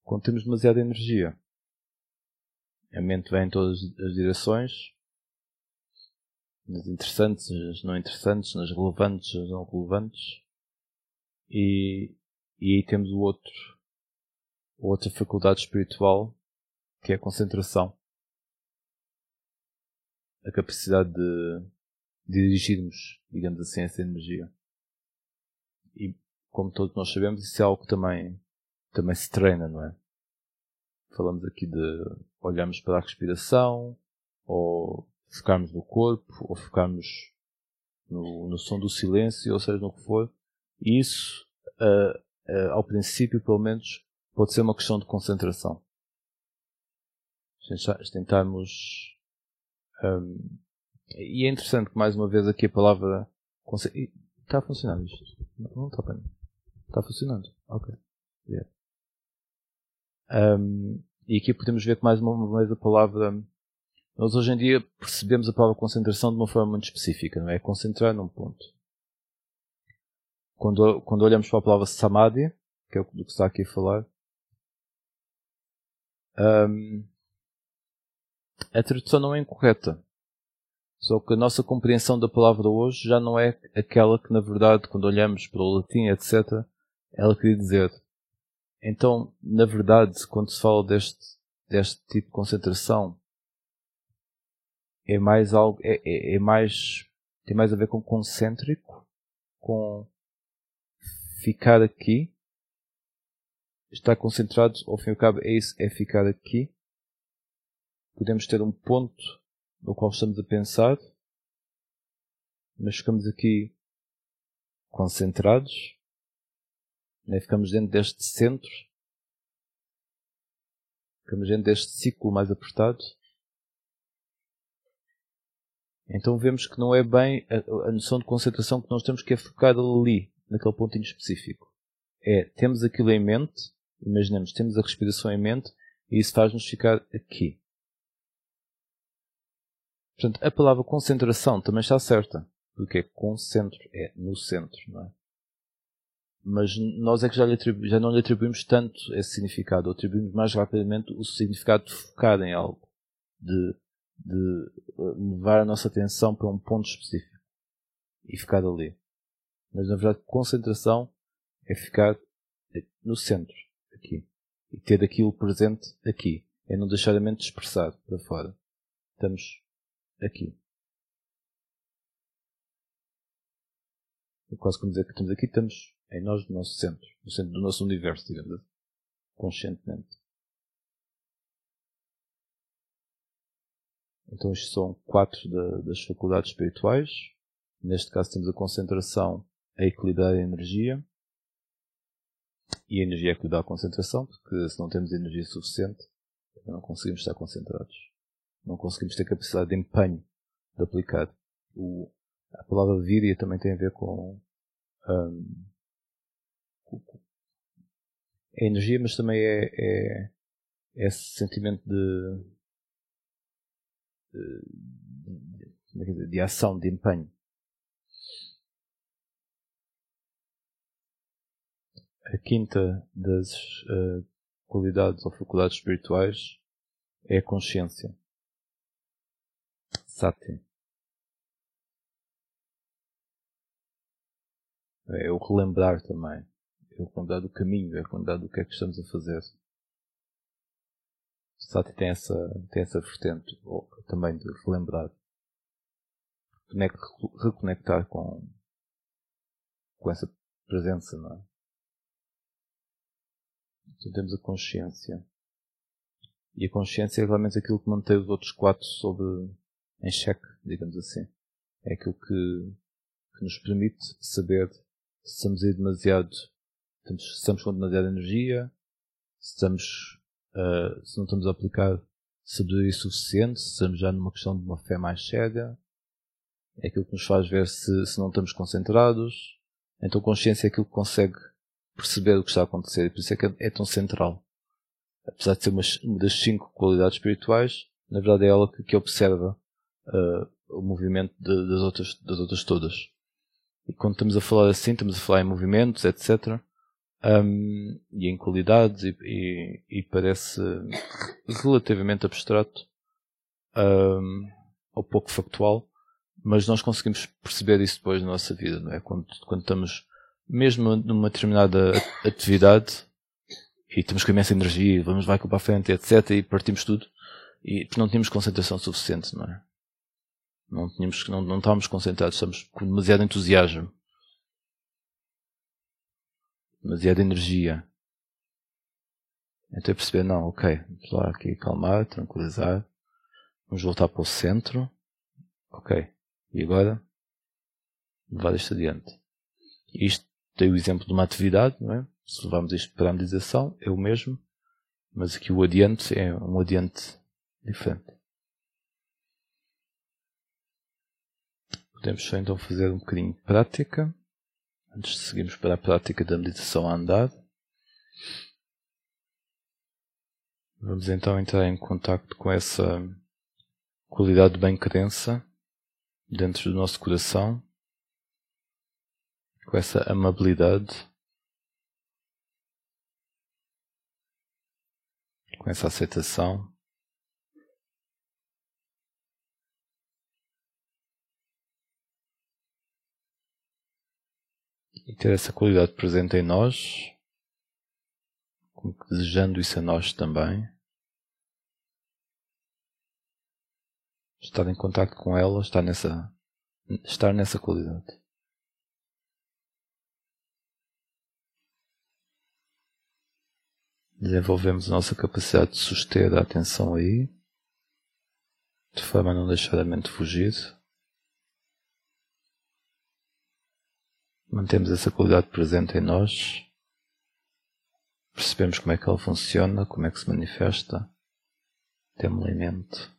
Quando 0.04 0.24
temos 0.24 0.44
demasiada 0.44 0.80
energia, 0.80 1.38
a 2.94 3.02
mente 3.02 3.32
vai 3.32 3.46
em 3.46 3.50
todas 3.50 3.80
as 3.82 4.14
direções, 4.14 4.72
nas 6.68 6.88
interessantes, 6.88 7.50
nas 7.50 7.84
não 7.84 7.98
interessantes, 7.98 8.56
nas 8.56 8.70
relevantes, 8.70 9.34
nas 9.34 9.50
não 9.50 9.64
relevantes, 9.66 10.42
e, 11.50 12.16
e 12.60 12.78
aí 12.78 12.86
temos 12.86 13.10
o 13.12 13.20
outro, 13.20 13.52
outra 14.78 15.10
faculdade 15.10 15.62
espiritual, 15.62 16.36
que 17.04 17.12
é 17.12 17.16
a 17.16 17.20
concentração. 17.20 17.94
A 20.46 20.52
capacidade 20.52 21.12
de 21.12 21.62
dirigirmos, 22.26 23.22
digamos 23.30 23.60
assim, 23.60 23.82
essa 23.82 24.02
energia. 24.02 24.50
E, 25.96 26.16
como 26.50 26.72
todos 26.72 26.96
nós 26.96 27.12
sabemos, 27.12 27.44
isso 27.44 27.62
é 27.62 27.66
algo 27.66 27.82
que 27.82 27.88
também, 27.88 28.40
também 28.94 29.16
se 29.16 29.30
treina, 29.30 29.68
não 29.68 29.84
é? 29.84 29.96
Falamos 31.16 31.46
aqui 31.46 31.68
de 31.68 32.16
olharmos 32.42 32.80
para 32.80 32.98
a 32.98 33.02
respiração, 33.02 33.98
ou 34.46 35.08
focarmos 35.30 35.72
no 35.72 35.84
corpo, 35.84 36.34
ou 36.42 36.56
focarmos 36.56 37.32
no, 38.10 38.50
no 38.50 38.58
som 38.58 38.80
do 38.80 38.90
silêncio, 38.90 39.54
ou 39.54 39.60
seja, 39.60 39.78
no 39.78 39.92
que 39.92 40.04
for. 40.04 40.32
E 40.82 41.00
isso, 41.00 41.48
uh, 41.80 42.18
uh, 42.52 42.72
ao 42.72 42.84
princípio, 42.84 43.42
pelo 43.42 43.60
menos, 43.60 44.06
pode 44.34 44.54
ser 44.54 44.62
uma 44.62 44.76
questão 44.76 44.98
de 44.98 45.06
concentração. 45.06 45.82
Tentarmos 48.12 49.16
um, 50.04 50.60
e 51.16 51.46
é 51.46 51.50
interessante 51.50 51.90
que 51.90 51.98
mais 51.98 52.16
uma 52.16 52.28
vez 52.28 52.48
aqui 52.48 52.66
a 52.66 52.70
palavra 52.70 53.30
está 54.42 54.58
a 54.58 54.62
funcionar 54.62 55.02
isto. 55.02 55.24
Não 55.58 55.88
está 55.88 56.02
bem. 56.02 56.24
Está 56.88 57.02
funcionando. 57.02 57.50
Ok. 57.68 57.94
Yeah. 58.48 58.70
Um, 60.60 61.02
e 61.28 61.38
aqui 61.38 61.54
podemos 61.54 61.86
ver 61.86 61.98
que 61.98 62.04
mais 62.04 62.20
uma 62.20 62.58
vez 62.58 62.72
a 62.72 62.76
palavra. 62.76 63.32
Nós 64.18 64.36
hoje 64.36 64.52
em 64.52 64.58
dia 64.58 64.82
percebemos 65.00 65.48
a 65.48 65.54
palavra 65.54 65.76
concentração 65.76 66.32
de 66.32 66.38
uma 66.38 66.48
forma 66.48 66.72
muito 66.72 66.86
específica, 66.86 67.40
não 67.40 67.50
é? 67.50 67.60
Concentrar 67.60 68.14
num 68.14 68.28
ponto. 68.28 68.64
Quando, 70.56 71.02
quando 71.02 71.24
olhamos 71.24 71.50
para 71.50 71.60
a 71.60 71.64
palavra 71.64 71.86
samadhi, 71.86 72.52
que 72.92 73.00
é 73.00 73.04
do 73.04 73.26
que 73.26 73.32
está 73.32 73.46
aqui 73.46 73.64
a 73.64 73.74
falar, 73.74 74.06
um, 76.38 77.04
a 78.74 78.84
tradução 78.84 79.20
não 79.20 79.36
é 79.36 79.40
incorreta. 79.40 80.00
Só 81.00 81.20
que 81.20 81.34
a 81.34 81.38
nossa 81.38 81.62
compreensão 81.62 82.18
da 82.18 82.30
palavra 82.30 82.70
hoje 82.70 83.10
já 83.10 83.20
não 83.20 83.38
é 83.38 83.60
aquela 83.76 84.18
que, 84.18 84.32
na 84.32 84.40
verdade, 84.40 84.88
quando 84.88 85.06
olhamos 85.06 85.48
para 85.48 85.62
o 85.62 85.78
latim, 85.78 86.08
etc., 86.08 86.66
ela 87.14 87.36
queria 87.36 87.58
dizer. 87.58 87.92
Então, 88.82 89.34
na 89.42 89.66
verdade, 89.66 90.26
quando 90.28 90.50
se 90.50 90.62
fala 90.62 90.86
deste, 90.86 91.38
deste 91.68 92.02
tipo 92.08 92.28
de 92.28 92.34
concentração, 92.34 93.18
é 95.06 95.20
mais 95.20 95.54
algo, 95.54 95.80
é, 95.84 96.02
é, 96.06 96.36
é 96.36 96.40
mais, 96.40 97.06
tem 97.46 97.56
mais 97.56 97.74
a 97.74 97.76
ver 97.76 97.88
com 97.88 98.02
concêntrico, 98.02 99.06
com 99.60 100.08
ficar 101.42 101.82
aqui, 101.82 102.32
estar 103.92 104.16
concentrado, 104.16 104.76
ao 104.88 104.98
fim 104.98 105.10
e 105.10 105.12
ao 105.12 105.16
cabo, 105.18 105.40
é 105.44 105.52
isso, 105.52 105.76
é 105.78 105.90
ficar 105.90 106.26
aqui. 106.26 106.70
Podemos 108.16 108.46
ter 108.48 108.62
um 108.62 108.72
ponto 108.72 109.24
no 109.82 109.96
qual 109.96 110.12
estamos 110.12 110.40
a 110.40 110.44
pensar, 110.44 110.98
mas 112.78 112.98
ficamos 112.98 113.28
aqui 113.28 113.74
concentrados, 114.90 115.98
né? 117.26 117.40
ficamos 117.40 117.72
dentro 117.72 117.92
deste 117.92 118.24
centro, 118.24 118.70
ficamos 121.24 121.50
dentro 121.50 121.64
deste 121.64 121.92
ciclo 121.92 122.32
mais 122.32 122.52
apertado. 122.52 123.00
Então 126.08 126.38
vemos 126.38 126.68
que 126.68 126.78
não 126.78 126.94
é 126.94 127.02
bem 127.02 127.48
a, 127.50 127.88
a 127.88 127.92
noção 127.92 128.20
de 128.20 128.26
concentração 128.26 128.82
que 128.82 128.90
nós 128.90 129.02
temos 129.02 129.24
que 129.24 129.34
é 129.34 129.38
focar 129.38 129.76
ali, 129.76 130.32
naquele 130.50 130.76
pontinho 130.76 131.04
específico. 131.04 131.74
É, 132.22 132.46
temos 132.56 132.84
aquilo 132.84 133.10
em 133.10 133.20
mente, 133.20 133.74
imaginemos, 134.02 134.54
temos 134.54 134.78
a 134.78 134.82
respiração 134.82 135.32
em 135.32 135.38
mente, 135.38 135.72
e 136.12 136.20
isso 136.20 136.34
faz-nos 136.34 136.66
ficar 136.66 137.04
aqui. 137.14 137.60
Portanto, 140.18 140.44
a 140.44 140.52
palavra 140.52 140.84
concentração 140.84 141.62
também 141.62 141.82
está 141.82 141.98
certa. 142.00 142.48
Porque 142.76 143.00
é 143.00 143.04
concentro, 143.04 143.80
é 143.94 144.12
no 144.16 144.36
centro, 144.36 144.80
não 144.88 145.06
é? 145.06 145.12
Mas 146.44 146.76
nós 146.98 147.24
é 147.24 147.30
que 147.30 147.36
já, 147.36 147.46
já 147.84 148.00
não 148.00 148.12
lhe 148.12 148.20
atribuímos 148.20 148.66
tanto 148.66 149.00
esse 149.14 149.36
significado, 149.36 149.90
atribuímos 149.90 150.34
mais 150.34 150.54
rapidamente 150.54 151.14
o 151.14 151.24
significado 151.24 151.86
de 151.86 151.94
focar 151.94 152.42
em 152.42 152.52
algo, 152.52 152.82
de, 153.40 153.76
de 154.18 154.72
eh, 155.00 155.14
levar 155.18 155.62
a 155.62 155.66
nossa 155.66 155.88
atenção 155.88 156.36
para 156.36 156.50
um 156.50 156.60
ponto 156.60 156.90
específico 156.90 157.40
e 158.26 158.38
ficar 158.38 158.66
ali. 158.66 158.98
Mas 159.74 159.88
na 159.88 159.96
verdade, 159.96 160.20
concentração 160.26 161.10
é 161.66 161.76
ficar 161.76 162.20
no 163.04 163.16
centro, 163.16 163.56
aqui, 163.94 164.28
e 164.72 164.78
ter 164.78 165.04
aquilo 165.04 165.32
presente 165.32 165.96
aqui, 166.06 166.46
é 166.68 166.76
não 166.76 166.88
deixar 166.88 167.16
a 167.16 167.20
mente 167.20 167.46
expressar 167.46 167.92
para 168.06 168.20
fora. 168.20 168.56
Estamos 169.14 169.63
aqui. 170.26 170.58
Quase 174.60 174.80
como 174.80 174.92
dizer 174.92 175.06
que 175.06 175.12
estamos 175.12 175.32
aqui, 175.32 175.46
estamos 175.46 175.96
em 176.12 176.22
nós, 176.22 176.48
no 176.48 176.56
nosso 176.56 176.76
centro, 176.76 177.08
no 177.24 177.32
centro 177.32 177.54
do 177.54 177.62
nosso 177.62 177.84
universo, 177.84 178.28
digamos 178.28 178.52
assim, 178.52 178.70
conscientemente. 179.36 180.22
Então, 184.32 184.52
estes 184.52 184.72
são 184.72 184.94
quatro 185.06 185.50
da, 185.50 185.78
das 185.80 186.04
faculdades 186.04 186.52
espirituais. 186.52 187.10
Neste 187.82 188.12
caso, 188.12 188.32
temos 188.32 188.48
a 188.48 188.54
concentração, 188.54 189.46
a 189.78 189.86
equilibrar 189.86 190.34
a 190.34 190.42
energia. 190.42 191.04
E 192.88 193.00
a 193.00 193.04
energia 193.04 193.32
é 193.32 193.36
que 193.36 193.48
dá 193.48 193.60
a 193.60 193.64
concentração, 193.64 194.26
porque 194.26 194.70
se 194.70 194.80
não 194.80 194.88
temos 194.88 195.12
energia 195.12 195.44
suficiente, 195.46 196.08
não 196.66 196.80
conseguimos 196.80 197.22
estar 197.22 197.34
concentrados 197.34 198.13
não 198.66 198.78
conseguimos 198.78 199.16
ter 199.16 199.26
capacidade 199.26 199.70
de 199.70 199.76
empenho 199.76 200.24
de 200.76 200.84
aplicar. 200.84 201.34
O, 201.76 202.12
a 202.54 202.64
palavra 202.64 203.02
víria 203.02 203.36
também 203.36 203.60
tem 203.60 203.74
a 203.74 203.78
ver 203.78 203.92
com, 203.92 204.40
um, 205.08 205.66
com 206.84 207.02
a 208.60 208.66
energia, 208.66 209.00
mas 209.00 209.16
também 209.16 209.40
é, 209.40 209.66
é, 209.74 210.32
é 210.96 211.08
esse 211.08 211.34
sentimento 211.34 211.84
de, 211.86 212.44
de, 215.94 216.24
é 216.24 216.28
de 216.28 216.40
ação, 216.40 216.80
de 216.80 216.90
empenho. 216.90 217.30
A 222.26 222.38
quinta 222.38 223.06
das 223.14 223.54
uh, 223.84 224.26
qualidades 224.66 225.24
ou 225.26 225.32
faculdades 225.32 225.78
espirituais 225.78 226.60
é 227.26 227.38
a 227.38 227.44
consciência. 227.44 228.16
Sati. 230.16 230.64
É 235.10 235.32
o 235.32 235.38
relembrar 235.40 236.04
também. 236.04 236.46
É 236.92 237.02
o 237.02 237.06
relembrar 237.06 237.42
do 237.42 237.50
caminho, 237.50 237.98
é 237.98 238.02
o 238.02 238.06
relembrar 238.06 238.40
do 238.40 238.48
que 238.48 238.62
é 238.62 238.64
que 238.64 238.74
estamos 238.74 239.00
a 239.00 239.12
fazer. 239.12 239.42
Sati 241.58 241.94
tem 241.96 242.10
essa, 242.10 242.36
tem 242.72 242.84
essa 242.84 243.02
vertente 243.02 243.60
ou, 243.64 243.90
também 244.08 244.38
de 244.38 244.46
relembrar. 244.64 245.10
reconectar 247.44 248.06
com, 248.08 248.48
com 249.98 250.12
essa 250.12 250.32
presença, 250.68 251.18
não 251.18 251.34
é? 251.34 251.44
Então 253.96 254.12
temos 254.12 254.32
a 254.32 254.38
consciência. 254.38 255.26
E 256.56 256.68
a 256.68 256.72
consciência 256.72 257.24
é 257.24 257.26
realmente 257.26 257.58
aquilo 257.58 257.80
que 257.80 257.90
mantém 257.90 258.16
os 258.16 258.30
outros 258.30 258.52
quatro 258.52 258.86
sobre 258.86 259.63
em 260.04 260.12
xeque, 260.12 260.48
digamos 260.64 260.98
assim. 260.98 261.28
É 261.84 261.94
aquilo 261.94 262.14
que, 262.14 262.74
que 263.38 263.44
nos 263.44 263.58
permite 263.60 264.16
saber 264.20 264.70
se 265.24 265.36
estamos 265.36 265.64
aí 265.64 265.74
demasiado, 265.74 266.36
se 266.36 267.14
estamos 267.16 267.64
com 267.64 267.74
demasiada 267.74 268.10
energia, 268.10 268.72
se 269.40 269.54
estamos, 269.54 270.20
uh, 270.56 271.06
se 271.06 271.18
não 271.18 271.24
estamos 271.24 271.48
a 271.48 271.52
aplicar 271.52 272.00
sabedoria 272.44 272.92
suficiente, 272.92 273.60
se 273.60 273.72
estamos 273.72 274.00
já 274.00 274.12
numa 274.12 274.32
questão 274.32 274.58
de 274.58 274.64
uma 274.64 274.78
fé 274.78 274.98
mais 274.98 275.26
cega. 275.26 275.78
É 276.80 276.88
aquilo 276.88 277.06
que 277.06 277.14
nos 277.14 277.26
faz 277.26 277.48
ver 277.48 277.68
se, 277.68 278.06
se 278.06 278.18
não 278.18 278.30
estamos 278.30 278.52
concentrados. 278.52 279.60
Então 280.02 280.20
consciência 280.20 280.68
é 280.68 280.70
aquilo 280.70 280.86
que 280.86 280.92
consegue 280.92 281.38
perceber 281.96 282.36
o 282.36 282.44
que 282.44 282.50
está 282.50 282.62
a 282.62 282.66
acontecer. 282.66 283.12
Por 283.12 283.20
isso 283.20 283.34
é 283.34 283.38
que 283.38 283.46
é, 283.46 283.56
é 283.60 283.70
tão 283.70 283.86
central. 283.86 284.44
Apesar 285.26 285.56
de 285.56 285.64
ser 285.64 285.70
uma, 285.70 285.82
uma 286.04 286.20
das 286.20 286.34
cinco 286.34 286.72
qualidades 286.74 287.18
espirituais, 287.18 287.88
Na 288.10 288.20
verdade 288.20 288.46
é 288.46 288.50
ela 288.50 288.72
que, 288.72 288.84
que 288.84 288.96
observa 288.96 289.58
uh, 290.08 290.48
o 290.70 290.82
movimento 290.82 291.34
de, 291.40 291.68
das, 291.68 291.82
outras, 291.82 292.20
das 292.22 292.40
outras 292.40 292.64
todas. 292.64 292.94
E 293.88 293.94
quando 293.94 294.14
estamos 294.14 294.38
a 294.38 294.42
falar 294.42 294.70
assim, 294.70 294.92
estamos 294.92 295.18
a 295.18 295.20
falar 295.20 295.42
em 295.42 295.46
movimentos, 295.46 296.06
etc. 296.06 296.60
Um, 297.24 298.00
e 298.12 298.28
em 298.28 298.38
qualidades, 298.38 299.04
e, 299.04 299.16
e, 299.22 299.84
e, 300.00 300.04
parece 300.04 300.60
relativamente 301.62 302.26
abstrato 302.26 302.86
um, 303.78 304.50
ou 304.94 305.04
pouco 305.04 305.32
factual, 305.32 305.88
mas 306.44 306.68
nós 306.68 306.82
conseguimos 306.82 307.26
perceber 307.42 307.80
isso 307.80 307.98
depois 307.98 308.22
na 308.22 308.28
nossa 308.28 308.54
vida, 308.54 308.80
não 308.80 308.92
é? 308.92 309.00
Quando, 309.00 309.26
quando 309.46 309.62
estamos 309.62 310.06
mesmo 310.48 310.98
numa 310.98 311.30
determinada 311.30 311.94
atividade 312.26 313.06
e 313.90 314.02
estamos 314.02 314.26
com 314.26 314.32
imensa 314.32 314.54
energia, 314.54 315.02
vamos 315.02 315.26
vai 315.26 315.40
para 315.40 315.56
a 315.56 315.60
frente, 315.60 315.92
etc. 315.92 316.32
e 316.32 316.44
partimos 316.44 316.84
tudo, 316.84 317.06
e 317.64 317.88
não 317.98 318.10
tínhamos 318.10 318.28
concentração 318.28 318.78
suficiente, 318.78 319.34
não 319.36 319.46
é? 319.46 319.62
Não, 320.74 320.90
tínhamos, 320.90 321.28
não, 321.28 321.40
não 321.40 321.60
estávamos 321.60 321.86
concentrados, 321.86 322.34
estamos 322.34 322.64
com 322.64 322.84
demasiado 322.84 323.22
entusiasmo. 323.22 323.94
Demasiada 326.82 327.22
energia. 327.22 327.88
Então 329.72 329.94
perceber, 329.94 330.24
não, 330.24 330.48
ok, 330.48 330.78
vamos 330.78 331.12
lá 331.12 331.30
aqui 331.30 331.56
calmar, 331.56 332.08
tranquilizar. 332.08 332.84
Vamos 333.68 333.84
voltar 333.84 334.08
para 334.08 334.22
o 334.22 334.26
centro. 334.26 334.90
Ok. 335.70 336.12
E 336.52 336.64
agora? 336.64 337.00
Levar 338.32 338.56
isto 338.56 338.74
adiante. 338.74 339.20
Isto 339.94 340.26
tem 340.56 340.72
o 340.72 340.76
exemplo 340.76 341.06
de 341.06 341.14
uma 341.14 341.24
atividade, 341.24 341.76
não 341.80 341.94
é? 341.94 342.08
Se 342.26 342.44
levarmos 342.46 342.74
isto 342.74 342.92
para 342.96 343.12
a 343.12 343.14
meditação, 343.14 343.78
é 343.80 343.92
o 343.92 343.98
mesmo, 343.98 344.40
mas 345.14 345.36
aqui 345.36 345.54
o 345.54 345.62
adiante 345.62 346.18
é 346.18 346.34
um 346.34 346.60
adiante 346.60 347.16
diferente. 347.64 348.23
Podemos 352.04 352.24
só 352.26 352.36
então 352.36 352.58
fazer 352.58 352.92
um 352.92 352.98
bocadinho 352.98 353.32
de 353.32 353.42
prática, 353.44 354.14
antes 354.94 355.14
de 355.14 355.20
seguirmos 355.20 355.56
para 355.56 355.76
a 355.76 355.78
prática 355.78 356.26
da 356.26 356.38
meditação 356.38 356.86
a 356.86 356.96
andar. 356.96 357.32
Vamos 360.82 361.08
então 361.08 361.40
entrar 361.40 361.66
em 361.66 361.78
contato 361.78 362.36
com 362.36 362.52
essa 362.52 362.84
qualidade 364.10 364.56
de 364.56 364.60
bem-crença 364.60 365.48
dentro 366.28 366.70
do 366.70 366.76
nosso 366.76 367.00
coração 367.00 367.64
com 369.66 369.78
essa 369.78 370.04
amabilidade, 370.12 371.10
com 375.58 375.70
essa 375.70 375.88
aceitação. 375.88 376.73
E 385.06 385.14
ter 385.14 385.34
essa 385.34 385.52
qualidade 385.52 385.92
presente 385.94 386.38
em 386.38 386.42
nós, 386.42 387.14
desejando 389.10 389.60
isso 389.60 389.80
a 389.80 389.82
nós 389.82 390.14
também. 390.14 390.68
Estar 394.42 394.68
em 394.68 394.76
contato 394.76 395.16
com 395.16 395.38
ela, 395.38 395.62
estar 395.62 395.82
nessa, 395.82 396.34
estar 397.04 397.34
nessa 397.34 397.60
qualidade. 397.60 398.22
Desenvolvemos 404.18 404.88
a 404.88 404.92
nossa 404.92 405.16
capacidade 405.16 405.72
de 405.72 405.78
suster 405.78 406.34
a 406.34 406.42
atenção 406.42 406.96
aí, 406.96 407.28
de 408.94 409.04
forma 409.04 409.32
a 409.32 409.34
não 409.34 409.48
deixar 409.48 409.78
a 409.80 409.84
mente 409.84 410.10
fugir. 410.10 410.54
Mantemos 414.54 414.92
essa 414.92 415.10
qualidade 415.10 415.48
presente 415.48 415.98
em 415.98 416.00
nós. 416.00 416.64
Percebemos 418.36 418.78
como 418.78 418.92
é 418.92 418.98
que 419.00 419.10
ela 419.10 419.18
funciona, 419.18 419.84
como 419.84 420.06
é 420.06 420.12
que 420.12 420.20
se 420.20 420.30
manifesta. 420.30 421.10
Temos 422.18 422.48
em 422.48 422.54
mente. 422.54 423.12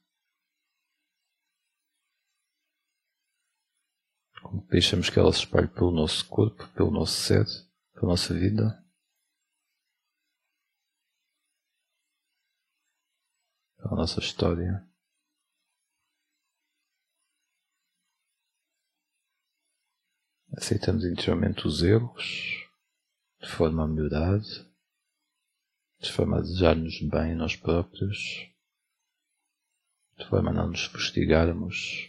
Como 4.44 4.64
deixamos 4.68 5.10
que 5.10 5.18
ela 5.18 5.32
se 5.32 5.40
espalhe 5.40 5.66
pelo 5.66 5.90
nosso 5.90 6.24
corpo, 6.28 6.68
pelo 6.68 6.92
nosso 6.92 7.20
ser, 7.20 7.44
pela 7.94 8.12
nossa 8.12 8.32
vida. 8.32 8.80
a 13.80 13.94
nossa 13.96 14.20
história. 14.20 14.93
Aceitamos 20.56 21.04
interiormente 21.04 21.66
os 21.66 21.82
erros, 21.82 22.68
de 23.40 23.48
forma 23.48 23.82
a 23.82 23.88
melhorar, 23.88 24.38
de 25.98 26.12
forma 26.12 26.38
a 26.38 26.40
desejar-nos 26.40 27.00
bem 27.00 27.34
nós 27.34 27.56
próprios, 27.56 28.48
de 30.16 30.28
forma 30.28 30.50
a 30.50 30.54
não 30.54 30.68
nos 30.68 30.84
fustigarmos. 30.84 32.08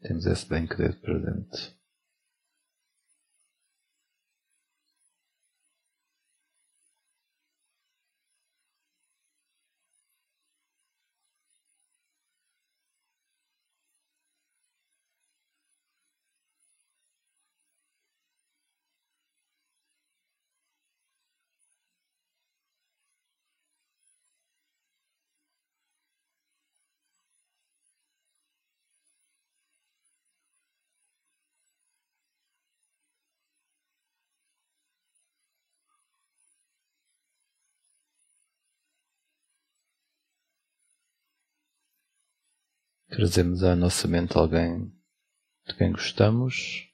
Temos 0.00 0.26
esse 0.26 0.48
bem-querer 0.48 1.00
presente. 1.00 1.78
Trazemos 43.14 43.62
à 43.62 43.76
nossa 43.76 44.08
mente 44.08 44.36
alguém 44.36 44.92
de 45.68 45.76
quem 45.76 45.92
gostamos, 45.92 46.92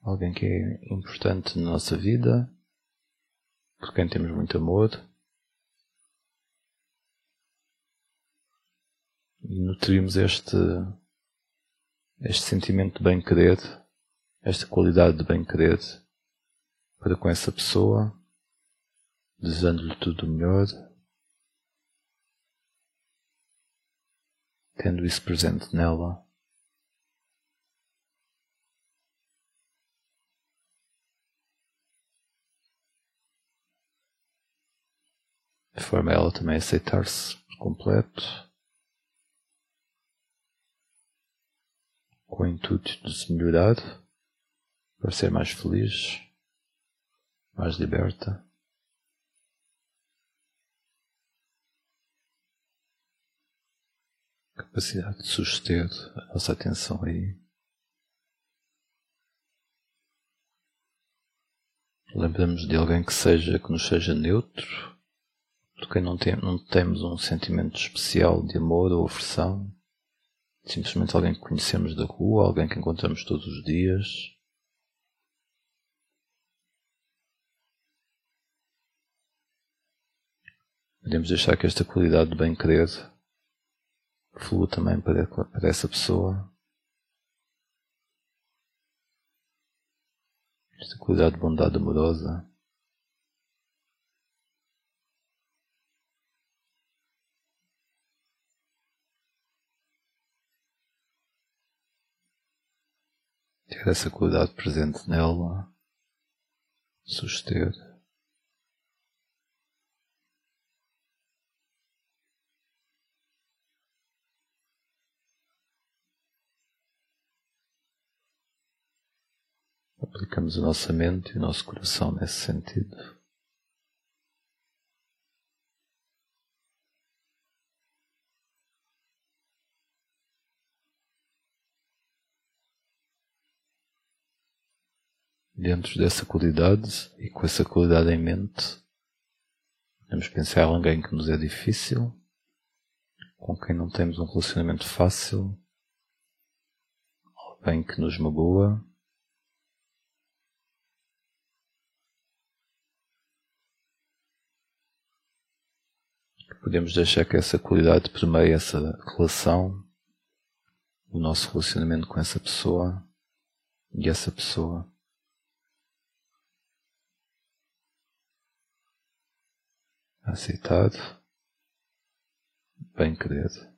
alguém 0.00 0.32
que 0.32 0.46
é 0.46 0.94
importante 0.94 1.58
na 1.58 1.72
nossa 1.72 1.96
vida, 1.96 2.48
por 3.80 3.92
quem 3.92 4.08
temos 4.08 4.30
muito 4.30 4.56
amor. 4.58 4.90
E 9.42 9.58
nutrimos 9.58 10.14
este, 10.16 10.54
este 12.20 12.44
sentimento 12.44 12.98
de 12.98 13.02
bem-querer, 13.02 13.58
esta 14.40 14.68
qualidade 14.68 15.18
de 15.18 15.24
bem-querer 15.24 15.80
para 17.00 17.16
com 17.16 17.28
essa 17.28 17.50
pessoa, 17.50 18.16
desejando-lhe 19.36 19.96
tudo 19.96 20.26
o 20.26 20.28
melhor. 20.30 20.68
Tendo 24.82 25.04
isso 25.04 25.22
presente 25.22 25.76
nela. 25.76 26.26
De 35.76 35.84
forma 35.84 36.10
a 36.10 36.14
ela 36.14 36.32
também 36.32 36.56
aceitar-se 36.56 37.36
por 37.36 37.58
completo, 37.58 38.22
com 42.26 42.44
o 42.44 42.46
intuito 42.46 43.02
de 43.02 43.14
se 43.14 43.32
melhorar, 43.32 43.76
para 44.98 45.10
ser 45.10 45.30
mais 45.30 45.50
feliz, 45.50 46.20
mais 47.52 47.76
liberta. 47.76 48.49
Capacidade 54.62 55.18
de 55.18 55.26
suster 55.26 55.88
a 56.16 56.26
nossa 56.32 56.52
atenção 56.52 57.02
aí. 57.04 57.38
Lembramos 62.14 62.66
de 62.66 62.76
alguém 62.76 63.04
que 63.04 63.12
seja, 63.12 63.58
que 63.58 63.70
nos 63.70 63.86
seja 63.86 64.14
neutro, 64.14 64.66
de 65.76 65.88
quem 65.88 66.02
não, 66.02 66.16
tem, 66.16 66.34
não 66.36 66.58
temos 66.58 67.02
um 67.02 67.16
sentimento 67.16 67.76
especial 67.76 68.44
de 68.44 68.58
amor 68.58 68.90
ou 68.90 69.06
aversão, 69.06 69.72
simplesmente 70.64 71.14
alguém 71.14 71.34
que 71.34 71.40
conhecemos 71.40 71.94
da 71.94 72.04
rua, 72.04 72.46
alguém 72.46 72.68
que 72.68 72.78
encontramos 72.78 73.24
todos 73.24 73.46
os 73.46 73.64
dias. 73.64 74.06
Podemos 81.02 81.28
deixar 81.28 81.56
que 81.56 81.66
esta 81.66 81.84
qualidade 81.84 82.30
de 82.30 82.36
bem-querer 82.36 82.88
flua 84.38 84.68
também 84.68 85.00
para, 85.00 85.26
para 85.26 85.68
essa 85.68 85.88
pessoa. 85.88 86.50
Esta 90.80 90.98
qualidade 90.98 91.34
de 91.34 91.40
bondade 91.40 91.76
amorosa. 91.76 92.50
ter 103.70 103.88
essa 103.88 104.10
qualidade 104.10 104.52
presente 104.54 105.08
nela, 105.08 105.72
suster. 107.04 107.89
Aplicamos 120.12 120.58
a 120.58 120.60
nossa 120.60 120.92
mente 120.92 121.32
e 121.32 121.38
o 121.38 121.40
nosso 121.40 121.64
coração 121.64 122.12
nesse 122.12 122.34
sentido. 122.34 123.20
dentro 135.60 135.98
dessa 135.98 136.24
qualidade 136.24 137.12
e 137.18 137.28
com 137.28 137.44
essa 137.44 137.64
qualidade 137.64 138.10
em 138.10 138.18
mente, 138.18 138.82
podemos 140.00 140.26
pensar 140.28 140.62
em 140.62 140.74
alguém 140.74 141.02
que 141.02 141.14
nos 141.14 141.28
é 141.28 141.36
difícil, 141.36 142.18
com 143.36 143.54
quem 143.54 143.76
não 143.76 143.90
temos 143.90 144.18
um 144.18 144.24
relacionamento 144.24 144.86
fácil, 144.86 145.54
alguém 147.36 147.82
que 147.82 148.00
nos 148.00 148.18
magoa. 148.18 148.82
Podemos 156.62 156.94
deixar 156.94 157.24
que 157.24 157.36
essa 157.36 157.58
qualidade 157.58 158.10
permeie 158.10 158.52
essa 158.52 158.98
relação, 159.16 159.84
o 161.08 161.18
nosso 161.18 161.50
relacionamento 161.50 162.06
com 162.06 162.20
essa 162.20 162.38
pessoa 162.38 163.02
e 163.92 164.08
essa 164.08 164.30
pessoa. 164.30 164.90
aceitado, 170.30 170.96
bem 172.94 173.14
querido. 173.14 173.69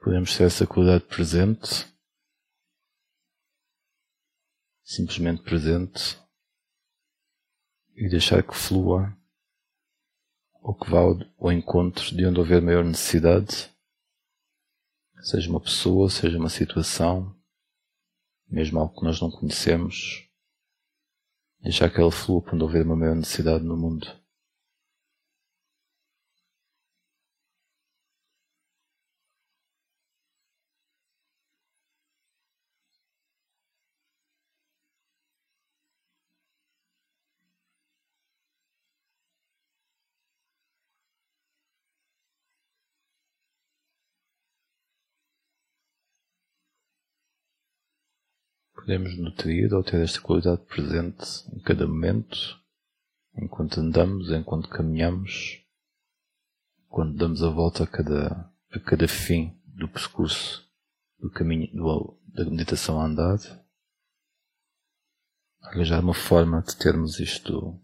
Podemos 0.00 0.36
ter 0.36 0.44
essa 0.44 0.66
qualidade 0.66 1.04
presente, 1.04 1.86
simplesmente 4.84 5.42
presente, 5.42 6.18
e 7.94 8.08
deixar 8.08 8.42
que 8.42 8.54
flua, 8.54 9.16
ou 10.62 10.74
que 10.74 10.88
vá 10.88 11.00
ao 11.00 11.52
encontro 11.52 12.14
de 12.14 12.24
onde 12.24 12.38
houver 12.38 12.62
maior 12.62 12.84
necessidade, 12.84 13.74
seja 15.20 15.50
uma 15.50 15.60
pessoa, 15.60 16.08
seja 16.08 16.38
uma 16.38 16.48
situação, 16.48 17.36
mesmo 18.46 18.78
algo 18.78 18.94
que 18.94 19.04
nós 19.04 19.20
não 19.20 19.30
conhecemos, 19.30 20.28
deixar 21.60 21.90
que 21.90 22.00
ela 22.00 22.12
flua 22.12 22.40
quando 22.42 22.62
houver 22.62 22.84
uma 22.84 22.96
maior 22.96 23.16
necessidade 23.16 23.64
no 23.64 23.76
mundo. 23.76 24.06
Podemos 48.88 49.18
nutrir 49.18 49.74
ou 49.74 49.84
ter 49.84 50.00
esta 50.00 50.18
qualidade 50.18 50.64
presente 50.64 51.46
em 51.52 51.60
cada 51.60 51.86
momento, 51.86 52.58
enquanto 53.36 53.80
andamos, 53.80 54.30
enquanto 54.30 54.66
caminhamos, 54.66 55.62
quando 56.88 57.14
damos 57.14 57.42
a 57.42 57.50
volta 57.50 57.84
a 57.84 57.86
cada, 57.86 58.50
a 58.72 58.80
cada 58.80 59.06
fim 59.06 59.60
do 59.66 59.90
percurso 59.90 60.66
do 61.18 61.30
caminho 61.30 61.70
do, 61.70 62.18
da 62.28 62.46
meditação 62.46 62.98
a 62.98 63.04
andar, 63.04 63.38
arranjar 65.60 66.02
uma 66.02 66.14
forma 66.14 66.62
de 66.62 66.74
termos 66.74 67.20
isto 67.20 67.78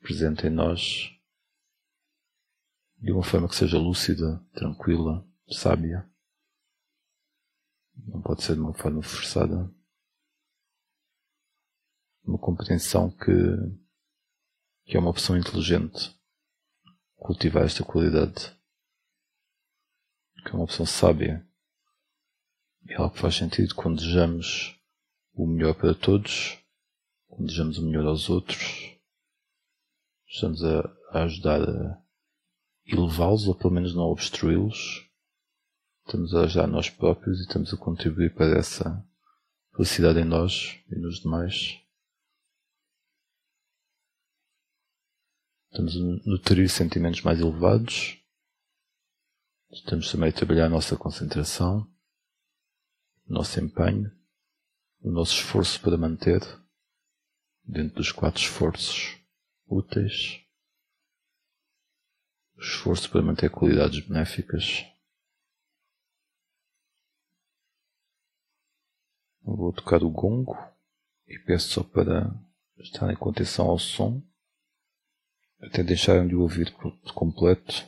presente 0.00 0.46
em 0.46 0.50
nós 0.50 1.10
de 2.96 3.12
uma 3.12 3.22
forma 3.22 3.46
que 3.46 3.56
seja 3.56 3.76
lúcida, 3.76 4.42
tranquila, 4.54 5.22
sábia. 5.50 6.10
Não 8.06 8.22
pode 8.22 8.42
ser 8.42 8.54
de 8.54 8.60
uma 8.60 8.74
forma 8.74 9.02
forçada. 9.02 9.72
Uma 12.24 12.38
compreensão 12.38 13.10
que, 13.10 13.32
que 14.84 14.96
é 14.96 15.00
uma 15.00 15.10
opção 15.10 15.36
inteligente 15.36 16.18
cultivar 17.16 17.64
esta 17.64 17.84
qualidade. 17.84 18.56
Que 20.44 20.50
é 20.50 20.52
uma 20.52 20.64
opção 20.64 20.86
sábia. 20.86 21.46
É 22.88 22.94
algo 22.96 23.14
que 23.14 23.20
faz 23.20 23.36
sentido 23.36 23.74
quando 23.74 23.96
desejamos 23.96 24.78
o 25.34 25.46
melhor 25.46 25.74
para 25.74 25.94
todos, 25.94 26.58
quando 27.26 27.46
desejamos 27.46 27.78
o 27.78 27.86
melhor 27.86 28.06
aos 28.06 28.30
outros, 28.30 28.96
estamos 30.26 30.64
a, 30.64 30.80
a 31.10 31.24
ajudar 31.24 31.62
a 31.62 32.02
elevá-los 32.86 33.46
ou 33.46 33.54
pelo 33.54 33.72
menos 33.72 33.94
não 33.94 34.04
obstruí-los 34.04 35.07
estamos 36.08 36.34
a 36.34 36.44
ajudar 36.44 36.66
nós 36.66 36.88
próprios 36.88 37.38
e 37.38 37.42
estamos 37.42 37.72
a 37.74 37.76
contribuir 37.76 38.34
para 38.34 38.58
essa 38.58 39.06
felicidade 39.76 40.18
em 40.18 40.24
nós 40.24 40.82
e 40.90 40.98
nos 40.98 41.20
demais. 41.20 41.78
Estamos 45.70 45.96
a 45.96 45.98
nutrir 46.26 46.66
sentimentos 46.70 47.20
mais 47.20 47.38
elevados. 47.38 48.18
Estamos 49.70 50.10
também 50.10 50.30
a 50.30 50.32
trabalhar 50.32 50.64
a 50.64 50.70
nossa 50.70 50.96
concentração, 50.96 51.86
o 53.26 53.32
nosso 53.34 53.60
empenho, 53.60 54.10
o 55.00 55.10
nosso 55.10 55.34
esforço 55.34 55.78
para 55.78 55.98
manter 55.98 56.40
dentro 57.62 57.96
dos 57.96 58.12
quatro 58.12 58.40
esforços 58.40 59.14
úteis, 59.66 60.40
o 62.56 62.62
esforço 62.62 63.10
para 63.10 63.20
manter 63.20 63.50
qualidades 63.50 64.00
benéficas 64.00 64.86
Vou 69.56 69.72
tocar 69.72 70.02
o 70.02 70.10
gongo 70.10 70.56
e 71.26 71.38
peço 71.38 71.70
só 71.70 71.82
para 71.82 72.30
estarem 72.78 73.16
com 73.16 73.30
atenção 73.30 73.66
ao 73.66 73.78
som, 73.78 74.22
até 75.60 75.82
deixarem 75.82 76.28
de 76.28 76.36
ouvir 76.36 76.72
por 76.74 76.92
completo. 77.14 77.86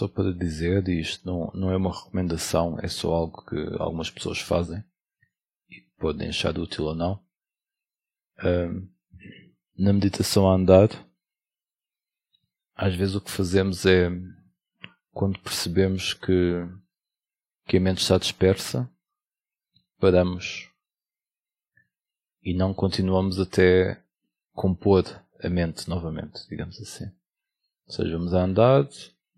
Só 0.00 0.08
para 0.08 0.32
dizer, 0.32 0.88
isto 0.88 1.26
não, 1.26 1.50
não 1.52 1.70
é 1.70 1.76
uma 1.76 1.92
recomendação, 1.92 2.78
é 2.80 2.88
só 2.88 3.12
algo 3.12 3.44
que 3.44 3.56
algumas 3.78 4.08
pessoas 4.08 4.40
fazem 4.40 4.82
e 5.68 5.82
podem 5.98 6.30
achar 6.30 6.58
útil 6.58 6.86
ou 6.86 6.94
não. 6.94 7.22
Um, 8.42 8.88
na 9.76 9.92
meditação 9.92 10.50
a 10.50 10.54
andar, 10.54 10.88
às 12.74 12.94
vezes 12.94 13.14
o 13.14 13.20
que 13.20 13.30
fazemos 13.30 13.84
é 13.84 14.08
quando 15.12 15.38
percebemos 15.40 16.14
que, 16.14 16.66
que 17.66 17.76
a 17.76 17.80
mente 17.80 17.98
está 17.98 18.16
dispersa, 18.16 18.90
paramos 19.98 20.70
e 22.42 22.54
não 22.54 22.72
continuamos 22.72 23.38
até 23.38 24.02
compor 24.54 25.04
a 25.44 25.48
mente 25.50 25.90
novamente, 25.90 26.48
digamos 26.48 26.80
assim. 26.80 27.12
Ou 27.86 27.92
seja, 27.92 28.16
vamos 28.16 28.32
a 28.32 28.42
andar, 28.42 28.88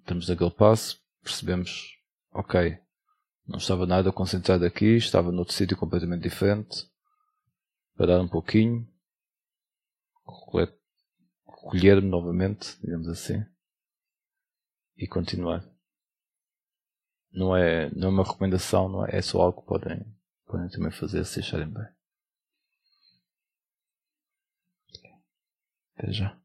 estamos 0.02 0.28
naquele 0.28 0.50
passo, 0.50 1.00
percebemos, 1.22 1.96
ok, 2.32 2.78
não 3.46 3.58
estava 3.58 3.86
nada 3.86 4.12
concentrado 4.12 4.64
aqui, 4.64 4.96
estava 4.96 5.32
noutro 5.32 5.54
sítio 5.54 5.76
completamente 5.76 6.22
diferente, 6.22 6.88
parar 7.96 8.20
um 8.20 8.28
pouquinho, 8.28 8.86
recolher-me 11.46 12.08
novamente, 12.08 12.78
digamos 12.80 13.08
assim, 13.08 13.44
e 14.96 15.06
continuar. 15.06 15.64
Não 17.32 17.56
é, 17.56 17.90
não 17.90 18.08
é 18.08 18.10
uma 18.10 18.24
recomendação, 18.24 18.88
não 18.88 19.06
é, 19.06 19.16
é 19.16 19.22
só 19.22 19.40
algo 19.40 19.62
que 19.62 19.66
podem, 19.66 20.04
podem 20.46 20.68
também 20.68 20.90
fazer 20.90 21.24
se 21.24 21.40
acharem 21.40 21.68
bem. 21.68 21.86
Até 25.96 26.12
já. 26.12 26.41